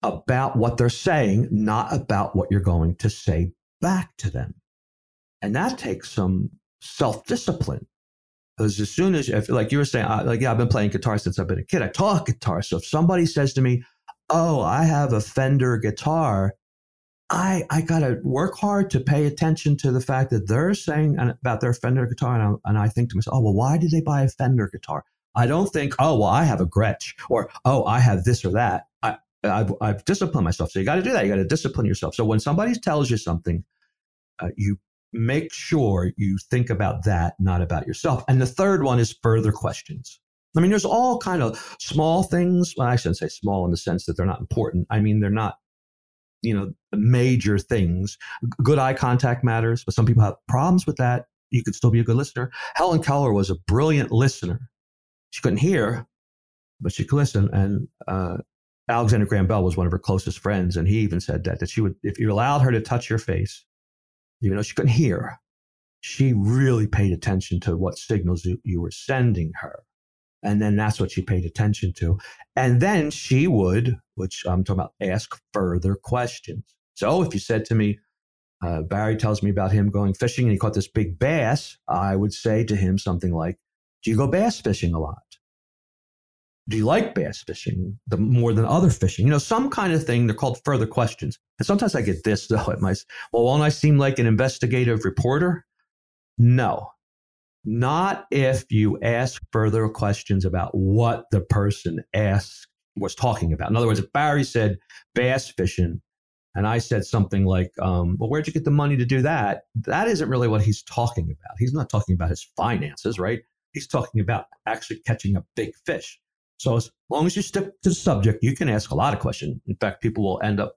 about 0.03 0.57
what 0.57 0.77
they're 0.77 0.89
saying, 0.89 1.49
not 1.51 1.93
about 1.93 2.35
what 2.35 2.49
you're 2.51 2.61
going 2.61 2.97
to 2.97 3.11
say 3.11 3.53
back 3.81 4.17
to 4.19 4.31
them. 4.31 4.55
And 5.43 5.55
that 5.57 5.79
takes 5.79 6.11
some 6.11 6.51
self 6.81 7.27
discipline 7.27 7.87
because 8.61 8.79
as 8.79 8.91
soon 8.91 9.15
as, 9.15 9.31
if, 9.31 9.49
like 9.49 9.73
you 9.73 9.79
were 9.79 9.87
saying, 9.87 10.05
I, 10.05 10.21
like, 10.21 10.43
yeah, 10.43 10.51
I've 10.51 10.59
been 10.59 10.69
playing 10.69 10.91
guitar 10.91 11.17
since 11.17 11.39
I've 11.39 11.47
been 11.47 11.61
a 11.61 11.65
kid. 11.65 11.81
I 11.81 11.89
taught 11.89 12.27
guitar. 12.27 12.61
So 12.61 12.77
if 12.77 12.85
somebody 12.85 13.25
says 13.25 13.55
to 13.55 13.63
me, 13.63 13.83
oh, 14.29 14.61
I 14.61 14.85
have 14.85 15.15
a 15.15 15.21
Fender 15.23 15.79
guitar, 15.79 16.55
I, 17.31 17.63
I 17.71 17.81
got 17.81 18.01
to 18.01 18.19
work 18.23 18.59
hard 18.59 18.91
to 18.91 19.01
pay 19.01 19.25
attention 19.25 19.79
to 19.79 19.91
the 19.91 20.01
fact 20.03 20.29
that 20.33 20.47
they're 20.47 20.75
saying 20.75 21.19
about 21.19 21.63
their 21.63 21.73
Fender 21.73 22.05
guitar. 22.05 22.35
And 22.35 22.43
I, 22.43 22.69
and 22.69 22.79
I 22.79 22.89
think 22.89 23.09
to 23.11 23.17
myself, 23.17 23.39
oh, 23.39 23.41
well, 23.41 23.55
why 23.55 23.79
did 23.79 23.93
they 23.93 24.03
buy 24.03 24.25
a 24.25 24.29
Fender 24.29 24.69
guitar? 24.69 25.05
I 25.35 25.47
don't 25.47 25.69
think, 25.69 25.95
oh, 25.99 26.19
well, 26.19 26.29
I 26.29 26.45
have 26.45 26.61
a 26.61 26.67
Gretsch 26.67 27.15
or, 27.31 27.51
oh, 27.65 27.87
I 27.87 27.99
have 28.01 28.25
this 28.25 28.45
or 28.45 28.53
that. 28.53 28.89
I, 29.03 29.17
I've, 29.43 29.73
I've 29.81 30.05
disciplined 30.05 30.45
myself. 30.45 30.71
So 30.71 30.81
you 30.81 30.85
got 30.85 30.97
to 30.97 31.03
do 31.03 31.13
that. 31.13 31.25
You 31.25 31.31
got 31.31 31.37
to 31.37 31.45
discipline 31.45 31.87
yourself. 31.87 32.15
So 32.15 32.27
when 32.27 32.41
somebody 32.41 32.75
tells 32.75 33.11
you 33.11 33.17
something, 33.17 33.65
uh, 34.39 34.49
you 34.59 34.79
make 35.13 35.53
sure 35.53 36.13
you 36.17 36.39
think 36.51 36.71
about 36.71 37.05
that, 37.05 37.35
not 37.39 37.63
about 37.63 37.87
yourself. 37.87 38.25
And 38.29 38.41
the 38.41 38.47
third 38.47 38.83
one 38.83 38.99
is 38.99 39.17
further 39.23 39.53
questions. 39.53 40.21
I 40.57 40.61
mean, 40.61 40.71
there's 40.71 40.85
all 40.85 41.19
kind 41.19 41.43
of 41.43 41.77
small 41.79 42.23
things. 42.23 42.75
Well, 42.77 42.89
I 42.89 42.97
shouldn't 42.97 43.19
say 43.19 43.29
small 43.29 43.65
in 43.65 43.71
the 43.71 43.77
sense 43.77 44.07
that 44.07 44.17
they're 44.17 44.27
not 44.27 44.41
important. 44.41 44.87
I 44.91 45.01
mean, 45.01 45.21
they're 45.21 45.31
not, 45.31 45.57
you 46.43 46.55
know, 46.55 46.73
major 46.93 47.59
things. 47.59 48.19
Good 48.63 48.79
eye 48.79 48.95
contact 48.95 49.45
matters, 49.45 49.85
but 49.85 49.95
some 49.95 50.07
people 50.07 50.23
have 50.23 50.35
problems 50.49 50.87
with 50.87 50.97
that. 50.97 51.27
You 51.51 51.63
could 51.63 51.75
still 51.75 51.91
be 51.91 52.01
a 52.01 52.05
good 52.05 52.17
listener. 52.17 52.51
Helen 52.75 53.03
Keller 53.03 53.33
was 53.33 53.51
a 53.51 53.57
brilliant 53.67 54.11
listener. 54.11 54.61
She 55.31 55.43
couldn't 55.43 55.59
hear, 55.59 56.07
but 56.81 56.93
she 56.93 57.05
could 57.05 57.17
listen. 57.17 57.49
And 57.53 57.89
uh, 58.09 58.39
Alexander 58.89 59.27
Graham 59.27 59.47
Bell 59.47 59.63
was 59.63 59.77
one 59.77 59.87
of 59.87 59.93
her 59.93 59.99
closest 59.99 60.41
friends, 60.41 60.77
and 60.77 60.89
he 60.89 60.99
even 60.99 61.21
said 61.21 61.45
that 61.45 61.61
that 61.61 61.71
she 61.71 61.81
would, 61.81 61.95
if 62.03 62.19
you 62.19 62.33
allowed 62.33 62.61
her 62.61 62.73
to 62.73 62.81
touch 62.81 63.09
your 63.09 63.19
face, 63.21 63.65
even 64.43 64.57
though 64.57 64.63
she 64.63 64.75
couldn't 64.75 64.93
hear, 64.93 65.39
she 66.01 66.33
really 66.33 66.87
paid 66.87 67.13
attention 67.13 67.61
to 67.61 67.77
what 67.77 67.99
signals 67.99 68.45
you, 68.45 68.59
you 68.65 68.81
were 68.81 68.91
sending 68.91 69.53
her. 69.61 69.83
And 70.43 70.61
then 70.61 70.77
that's 70.77 70.99
what 70.99 71.11
she 71.11 71.21
paid 71.23 71.45
attention 71.45 71.93
to. 71.99 72.19
And 72.57 72.81
then 72.81 73.11
she 73.11 73.47
would, 73.47 73.99
which 74.15 74.45
I'm 74.47 74.65
talking 74.65 74.81
about, 74.81 74.95
ask 75.01 75.39
further 75.53 75.95
questions. 75.95 76.65
So 76.95 77.23
if 77.23 77.35
you 77.35 77.41
said 77.41 77.67
to 77.67 77.75
me, 77.75 77.99
uh, 78.63 78.83
Barry 78.83 79.17
tells 79.17 79.43
me 79.43 79.51
about 79.51 79.73
him 79.73 79.91
going 79.91 80.15
fishing 80.15 80.45
and 80.45 80.53
he 80.53 80.59
caught 80.59 80.75
this 80.75 80.89
big 80.89 81.19
bass, 81.19 81.79
I 81.89 82.17
would 82.17 82.33
say 82.33 82.65
to 82.65 82.77
him 82.77 82.99
something 82.99 83.35
like, 83.35 83.59
Do 84.03 84.11
you 84.11 84.17
go 84.17 84.27
bass 84.27 84.61
fishing 84.61 84.95
a 84.95 85.01
lot? 85.01 85.30
Do 86.71 86.77
you 86.77 86.85
like 86.85 87.15
bass 87.15 87.43
fishing 87.43 87.99
the 88.07 88.17
more 88.17 88.53
than 88.53 88.65
other 88.65 88.91
fishing? 88.91 89.27
You 89.27 89.33
know, 89.33 89.39
some 89.39 89.71
kind 89.71 89.93
of 89.93 90.05
thing. 90.05 90.27
They're 90.27 90.37
called 90.37 90.61
further 90.65 90.87
questions. 90.87 91.39
And 91.59 91.67
sometimes 91.67 91.95
I 91.97 92.03
get 92.03 92.23
this 92.23 92.47
though 92.49 92.71
at 92.71 92.81
my 92.81 92.95
well, 93.33 93.45
won't 93.45 93.63
I 93.63 93.69
seem 93.69 93.99
like 93.99 94.19
an 94.19 94.27
investigative 94.27 95.05
reporter? 95.05 95.67
No. 96.39 96.91
Not 97.65 98.27
if 98.31 98.71
you 98.71 98.99
ask 99.03 99.43
further 99.53 99.87
questions 99.89 100.45
about 100.45 100.71
what 100.73 101.25
the 101.31 101.41
person 101.41 102.03
asked 102.15 102.69
was 102.97 103.15
talking 103.15 103.53
about. 103.53 103.71
In 103.71 103.77
other 103.77 103.87
words, 103.87 103.99
if 103.99 104.13
Barry 104.13 104.45
said 104.45 104.79
bass 105.15 105.51
fishing, 105.51 106.01
and 106.55 106.67
I 106.67 106.79
said 106.79 107.05
something 107.05 107.45
like, 107.45 107.71
um, 107.81 108.17
Well, 108.19 108.31
where'd 108.31 108.47
you 108.47 108.53
get 108.53 108.65
the 108.65 108.71
money 108.71 108.97
to 108.97 109.05
do 109.05 109.23
that? 109.23 109.63
That 109.75 110.09
isn't 110.09 110.29
really 110.29 110.49
what 110.49 110.63
he's 110.63 110.83
talking 110.83 111.25
about. 111.25 111.57
He's 111.59 111.73
not 111.73 111.91
talking 111.91 112.15
about 112.15 112.31
his 112.31 112.49
finances, 112.57 113.19
right? 113.19 113.41
He's 113.73 113.87
talking 113.87 114.21
about 114.21 114.47
actually 114.67 115.01
catching 115.07 115.37
a 115.37 115.45
big 115.55 115.73
fish. 115.85 116.19
So 116.61 116.77
as 116.77 116.91
long 117.09 117.25
as 117.25 117.35
you 117.35 117.41
stick 117.41 117.65
to 117.81 117.89
the 117.89 117.95
subject, 117.95 118.45
you 118.45 118.55
can 118.55 118.69
ask 118.69 118.91
a 118.91 118.95
lot 118.95 119.15
of 119.15 119.21
questions. 119.21 119.59
In 119.67 119.77
fact, 119.77 120.03
people 120.03 120.23
will 120.23 120.43
end 120.43 120.61
up 120.61 120.75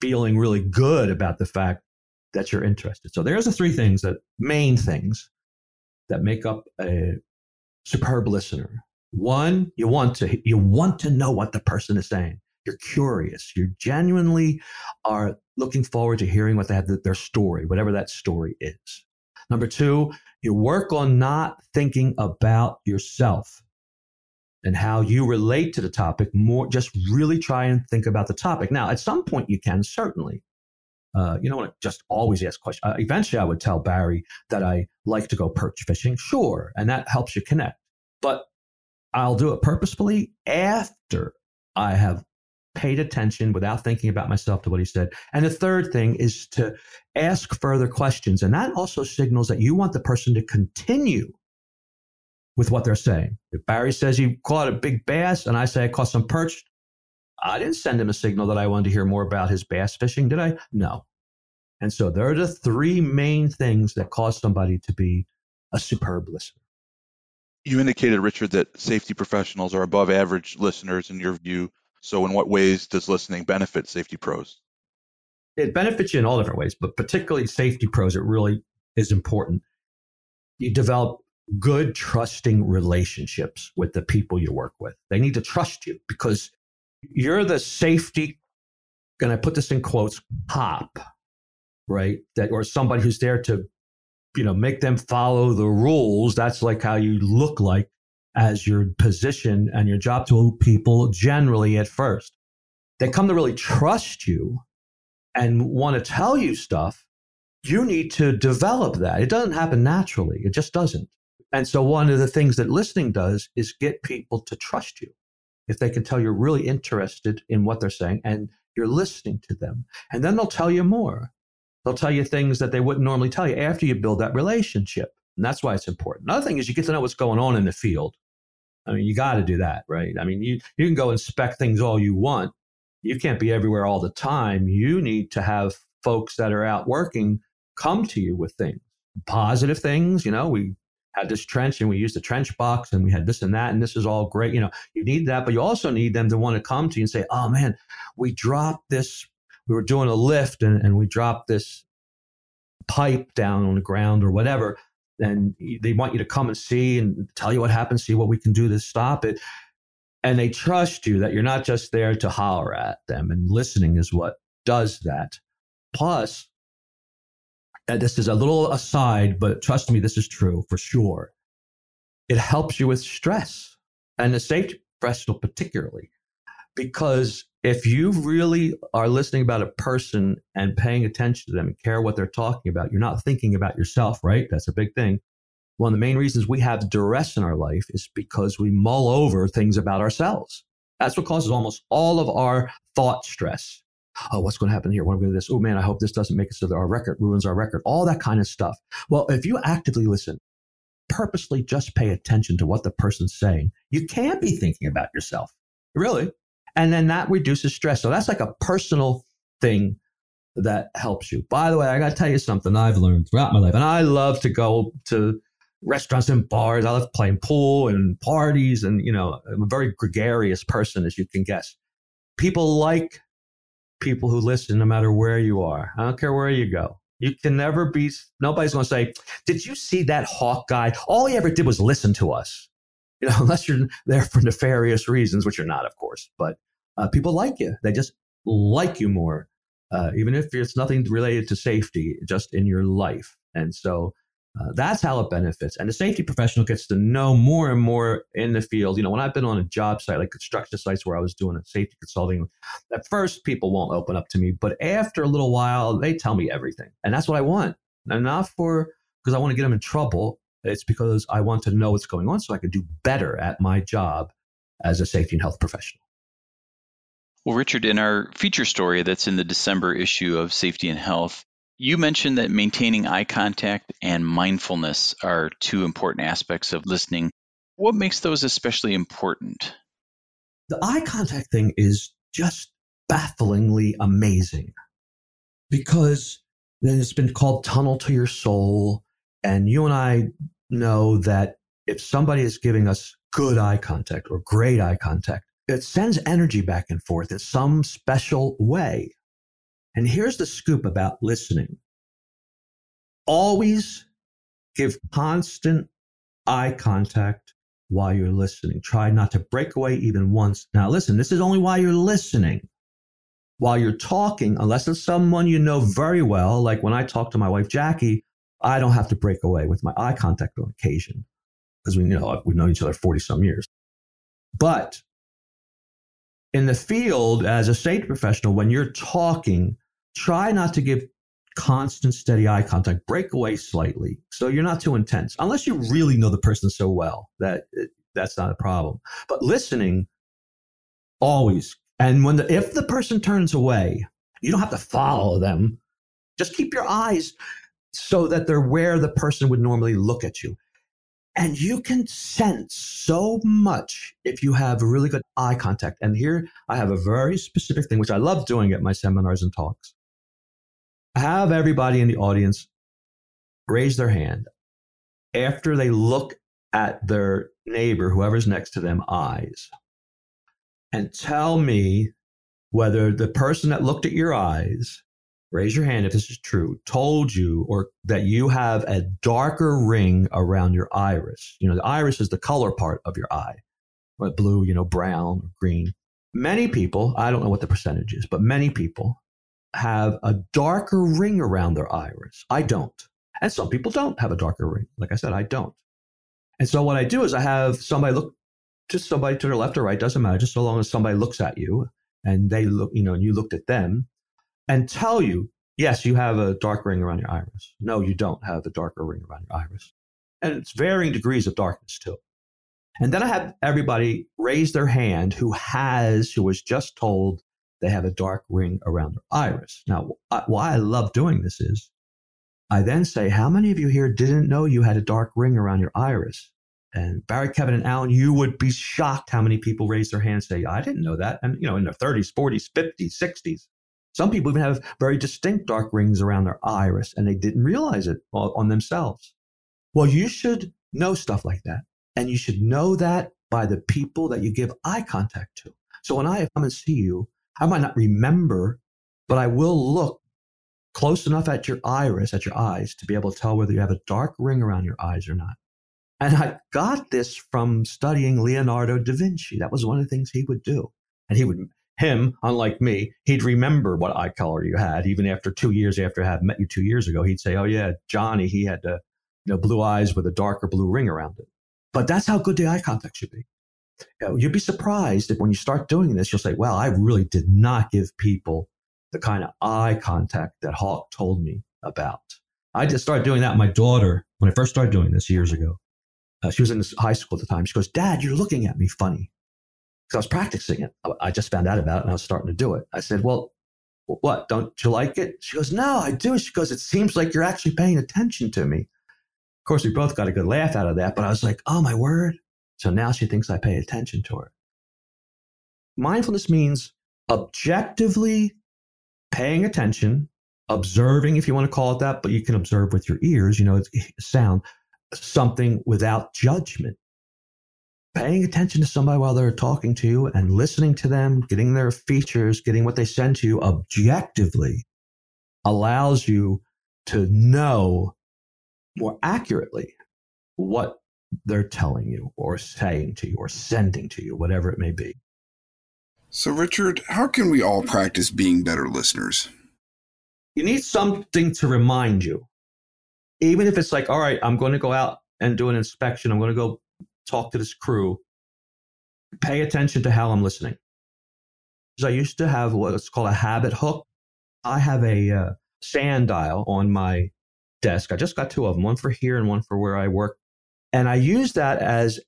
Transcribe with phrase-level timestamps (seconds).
[0.00, 1.82] feeling really good about the fact
[2.32, 3.12] that you're interested.
[3.12, 5.30] So there's the three things that main things
[6.08, 7.16] that make up a
[7.84, 8.82] superb listener.
[9.10, 12.40] One, you want to you want to know what the person is saying.
[12.64, 13.52] You're curious.
[13.54, 14.58] You genuinely
[15.04, 19.04] are looking forward to hearing what they have their story, whatever that story is.
[19.50, 23.60] Number two, you work on not thinking about yourself
[24.64, 28.34] and how you relate to the topic more just really try and think about the
[28.34, 28.70] topic.
[28.70, 30.42] Now at some point you can certainly.
[31.16, 34.22] Uh, you don't want to just always ask questions uh, eventually i would tell barry
[34.50, 37.80] that i like to go perch fishing sure and that helps you connect.
[38.20, 38.44] But
[39.14, 41.32] i'll do it purposefully after
[41.74, 42.22] i have
[42.78, 45.10] paid attention without thinking about myself to what he said.
[45.32, 46.74] And the third thing is to
[47.16, 51.32] ask further questions and that also signals that you want the person to continue
[52.58, 53.38] with what they're saying.
[53.52, 56.64] If Barry says he caught a big bass and I say I caught some perch,
[57.40, 59.94] I didn't send him a signal that I wanted to hear more about his bass
[59.94, 60.58] fishing, did I?
[60.72, 61.06] No.
[61.80, 65.24] And so there are the three main things that cause somebody to be
[65.72, 66.60] a superb listener.
[67.64, 71.70] You indicated, Richard, that safety professionals are above average listeners in your view.
[72.00, 74.60] So, in what ways does listening benefit safety pros?
[75.56, 78.62] It benefits you in all different ways, but particularly safety pros, it really
[78.96, 79.62] is important.
[80.58, 81.20] You develop
[81.58, 84.94] good, trusting relationships with the people you work with.
[85.10, 86.50] They need to trust you because
[87.02, 88.40] you're the safety,
[89.22, 90.98] and I put this in quotes, cop,
[91.88, 92.18] right?
[92.36, 93.64] That or somebody who's there to,
[94.36, 96.34] you know, make them follow the rules.
[96.34, 97.88] That's like how you look like
[98.36, 102.36] as your position and your job to people generally at first.
[103.00, 104.58] They come to really trust you
[105.34, 107.04] and want to tell you stuff.
[107.64, 109.20] You need to develop that.
[109.20, 110.40] It doesn't happen naturally.
[110.44, 111.08] It just doesn't.
[111.52, 115.08] And so one of the things that listening does is get people to trust you.
[115.66, 119.54] If they can tell you're really interested in what they're saying and you're listening to
[119.54, 121.32] them, and then they'll tell you more.
[121.84, 125.12] They'll tell you things that they wouldn't normally tell you after you build that relationship.
[125.36, 126.28] And that's why it's important.
[126.28, 128.14] Another thing is you get to know what's going on in the field.
[128.86, 130.14] I mean, you got to do that, right?
[130.18, 132.52] I mean, you, you can go inspect things all you want.
[133.02, 134.68] You can't be everywhere all the time.
[134.68, 137.40] You need to have folks that are out working
[137.76, 138.80] come to you with things,
[139.26, 140.24] positive things.
[140.24, 140.74] You know, we
[141.14, 143.72] had this trench and we used the trench box and we had this and that
[143.72, 144.54] and this is all great.
[144.54, 146.98] You know, you need that, but you also need them to want to come to
[146.98, 147.76] you and say, oh man,
[148.16, 149.26] we dropped this,
[149.66, 151.84] we were doing a lift and, and we dropped this
[152.86, 154.78] pipe down on the ground or whatever.
[155.20, 158.28] And they want you to come and see and tell you what happened, see what
[158.28, 159.40] we can do to stop it.
[160.22, 163.30] And they trust you that you're not just there to holler at them.
[163.30, 165.38] And listening is what does that.
[165.92, 166.48] Plus,
[167.96, 171.32] this is a little aside, but trust me, this is true for sure.
[172.28, 173.76] It helps you with stress
[174.18, 176.10] and the safety professional, particularly,
[176.76, 181.82] because if you really are listening about a person and paying attention to them and
[181.82, 184.46] care what they're talking about, you're not thinking about yourself, right?
[184.50, 185.20] That's a big thing.
[185.78, 189.08] One of the main reasons we have duress in our life is because we mull
[189.08, 190.64] over things about ourselves.
[191.00, 193.82] That's what causes almost all of our thought stress
[194.32, 195.04] oh, what's going to happen here?
[195.04, 195.50] What am I going to do this?
[195.50, 197.82] Oh man, I hope this doesn't make it so that our record ruins our record.
[197.84, 198.76] All that kind of stuff.
[199.08, 200.38] Well, if you actively listen,
[201.08, 205.50] purposely just pay attention to what the person's saying, you can't be thinking about yourself,
[205.94, 206.30] really.
[206.76, 208.02] And then that reduces stress.
[208.02, 209.24] So that's like a personal
[209.60, 209.96] thing
[210.56, 211.44] that helps you.
[211.48, 213.74] By the way, I got to tell you something I've learned throughout my life.
[213.74, 215.40] And I love to go to
[215.82, 216.84] restaurants and bars.
[216.84, 218.84] I love playing pool and parties.
[218.84, 221.76] And, you know, I'm a very gregarious person, as you can guess.
[222.36, 223.20] People like
[224.00, 225.92] people who listen no matter where you are.
[225.98, 226.98] I don't care where you go.
[227.18, 229.12] You can never be, nobody's going to say,
[229.46, 230.92] Did you see that hawk guy?
[231.08, 232.68] All he ever did was listen to us.
[233.20, 236.30] You know, unless you're there for nefarious reasons, which you're not, of course.
[236.38, 236.56] But
[236.96, 237.74] uh, people like you.
[237.82, 238.12] They just
[238.46, 239.48] like you more,
[239.90, 243.36] uh, even if it's nothing related to safety, just in your life.
[243.54, 244.14] And so
[244.60, 245.76] uh, that's how it benefits.
[245.76, 248.96] And the safety professional gets to know more and more in the field.
[248.96, 251.34] You know, when I've been on a job site, like construction sites where I was
[251.34, 252.48] doing a safety consulting,
[252.92, 256.34] at first people won't open up to me, but after a little while, they tell
[256.34, 256.90] me everything.
[257.04, 257.76] And that's what I want.
[258.08, 258.88] And not for
[259.22, 260.40] because I want to get them in trouble.
[260.64, 263.60] It's because I want to know what's going on so I can do better at
[263.60, 264.32] my job
[264.82, 266.00] as a safety and health professional.
[267.44, 271.44] Well, Richard, in our feature story that's in the December issue of Safety and Health,
[271.78, 277.30] you mentioned that maintaining eye contact and mindfulness are two important aspects of listening.
[277.76, 279.74] What makes those especially important?
[280.68, 282.72] The eye contact thing is just
[283.08, 284.72] bafflingly amazing
[285.70, 286.42] because
[286.82, 289.04] then it's been called tunnel to your soul.
[289.44, 290.28] And you and I
[290.70, 291.54] know that
[291.86, 296.60] if somebody is giving us good eye contact or great eye contact, it sends energy
[296.60, 299.12] back and forth in some special way.
[299.98, 301.76] And here's the scoop about listening
[303.26, 304.06] always
[304.76, 305.88] give constant
[306.46, 307.52] eye contact
[307.88, 308.80] while you're listening.
[308.80, 310.68] Try not to break away even once.
[310.72, 312.68] Now, listen, this is only while you're listening.
[313.58, 317.38] While you're talking, unless it's someone you know very well, like when I talk to
[317.38, 318.24] my wife, Jackie,
[318.62, 321.24] I don't have to break away with my eye contact on occasion
[321.82, 323.66] because we you know we've known each other 40 some years.
[324.56, 325.02] But
[326.52, 329.76] in the field as a safety professional, when you're talking,
[330.18, 331.06] try not to give
[331.56, 333.06] constant, steady eye contact.
[333.06, 336.88] Break away slightly so you're not too intense, unless you really know the person so
[336.88, 339.00] well that it, that's not a problem.
[339.28, 340.06] But listening,
[341.20, 341.76] always.
[341.98, 344.06] And when the, if the person turns away,
[344.40, 345.78] you don't have to follow them.
[346.38, 347.32] Just keep your eyes
[347.92, 350.56] so that they're where the person would normally look at you.
[351.36, 355.98] And you can sense so much if you have really good eye contact.
[356.00, 359.42] And here I have a very specific thing, which I love doing at my seminars
[359.42, 359.94] and talks.
[361.14, 362.68] Have everybody in the audience
[363.66, 364.46] raise their hand
[365.34, 366.34] after they look
[366.72, 369.68] at their neighbor, whoever's next to them, eyes,
[370.92, 372.10] and tell me
[372.70, 375.02] whether the person that looked at your eyes
[375.50, 379.78] raise your hand if this is true, told you or that you have a darker
[379.78, 381.56] ring around your iris.
[381.60, 383.56] You know, the iris is the color part of your eye,
[384.18, 385.92] blue, you know, brown, green.
[386.34, 389.22] Many people, I don't know what the percentage is, but many people
[389.74, 392.44] have a darker ring around their iris.
[392.50, 392.92] I don't.
[393.40, 394.86] And some people don't have a darker ring.
[394.98, 395.74] Like I said, I don't.
[396.58, 398.34] And so what I do is I have somebody look
[398.88, 401.40] just somebody to their left or right, doesn't matter, just so long as somebody looks
[401.40, 401.88] at you
[402.24, 404.08] and they look, you know, and you looked at them
[404.66, 407.74] and tell you, yes, you have a dark ring around your iris.
[407.80, 409.92] No, you don't have a darker ring around your iris.
[410.40, 412.16] And it's varying degrees of darkness too.
[413.00, 417.42] And then I have everybody raise their hand who has, who was just told
[417.80, 419.82] they have a dark ring around their iris.
[419.86, 420.10] Now,
[420.46, 421.90] why I love doing this is
[422.70, 425.56] I then say, how many of you here didn't know you had a dark ring
[425.56, 426.50] around your iris?
[426.94, 430.50] And Barry, Kevin, and Alan, you would be shocked how many people raise their hands
[430.50, 431.38] and say, I didn't know that.
[431.42, 433.62] And, you know, in their 30s, 40s, 50s, 60s.
[434.12, 438.06] Some people even have very distinct dark rings around their iris and they didn't realize
[438.06, 439.34] it on themselves.
[439.94, 441.82] Well, you should know stuff like that.
[442.16, 445.72] And you should know that by the people that you give eye contact to.
[446.02, 447.28] So when I come and see you,
[447.60, 448.80] I might not remember,
[449.28, 450.20] but I will look
[450.94, 453.80] close enough at your iris, at your eyes, to be able to tell whether you
[453.80, 455.56] have a dark ring around your eyes or not.
[456.20, 459.58] And I got this from studying Leonardo da Vinci.
[459.58, 460.90] That was one of the things he would do.
[461.28, 461.68] And he would
[461.98, 465.06] him, unlike me, he'd remember what eye color you had.
[465.06, 467.64] Even after two years after I had met you two years ago, he'd say, "Oh
[467.64, 468.98] yeah, Johnny, he had uh,
[469.44, 471.48] you know blue eyes with a darker blue ring around it."
[471.92, 473.46] But that's how good the eye contact should be.
[474.20, 477.24] Know, you'd be surprised if when you start doing this, you'll say, "Well, I really
[477.24, 478.68] did not give people
[479.12, 482.20] the kind of eye contact that Hawk told me about."
[482.74, 483.56] I just started doing that.
[483.56, 485.78] My daughter, when I first started doing this years ago,
[486.42, 487.64] uh, she was in high school at the time.
[487.64, 489.30] She goes, "Dad, you're looking at me funny."
[490.08, 490.94] because I was practicing it.
[491.20, 492.86] I just found out about it and I was starting to do it.
[492.92, 493.52] I said, Well,
[494.06, 494.48] what?
[494.48, 495.36] Don't you like it?
[495.40, 496.38] She goes, No, I do.
[496.38, 498.80] She goes, It seems like you're actually paying attention to me.
[498.80, 501.60] Of course, we both got a good laugh out of that, but I was like,
[501.66, 502.38] Oh, my word.
[502.78, 504.52] So now she thinks I pay attention to her.
[505.96, 506.92] Mindfulness means
[507.28, 508.54] objectively
[509.30, 510.28] paying attention,
[510.68, 513.58] observing, if you want to call it that, but you can observe with your ears,
[513.58, 514.62] you know, it's eh, sound,
[515.12, 516.96] something without judgment
[518.18, 521.90] paying attention to somebody while they're talking to you and listening to them, getting their
[521.90, 524.84] features, getting what they send to you objectively
[525.64, 526.60] allows you
[527.06, 528.14] to know
[528.98, 529.94] more accurately
[530.56, 530.96] what
[531.44, 535.14] they're telling you or saying to you or sending to you, whatever it may be.
[536.30, 539.48] So, Richard, how can we all practice being better listeners?
[540.54, 542.46] You need something to remind you.
[543.40, 546.32] Even if it's like, all right, I'm going to go out and do an inspection,
[546.32, 546.80] I'm going to go
[547.28, 548.18] talk to this crew,
[549.40, 550.76] pay attention to how I'm listening.
[551.96, 554.06] Because I used to have what's called a habit hook.
[554.64, 555.50] I have a uh,
[555.82, 557.30] sand dial on my
[557.82, 558.12] desk.
[558.12, 560.37] I just got two of them, one for here and one for where I work.
[560.92, 562.20] And I use that as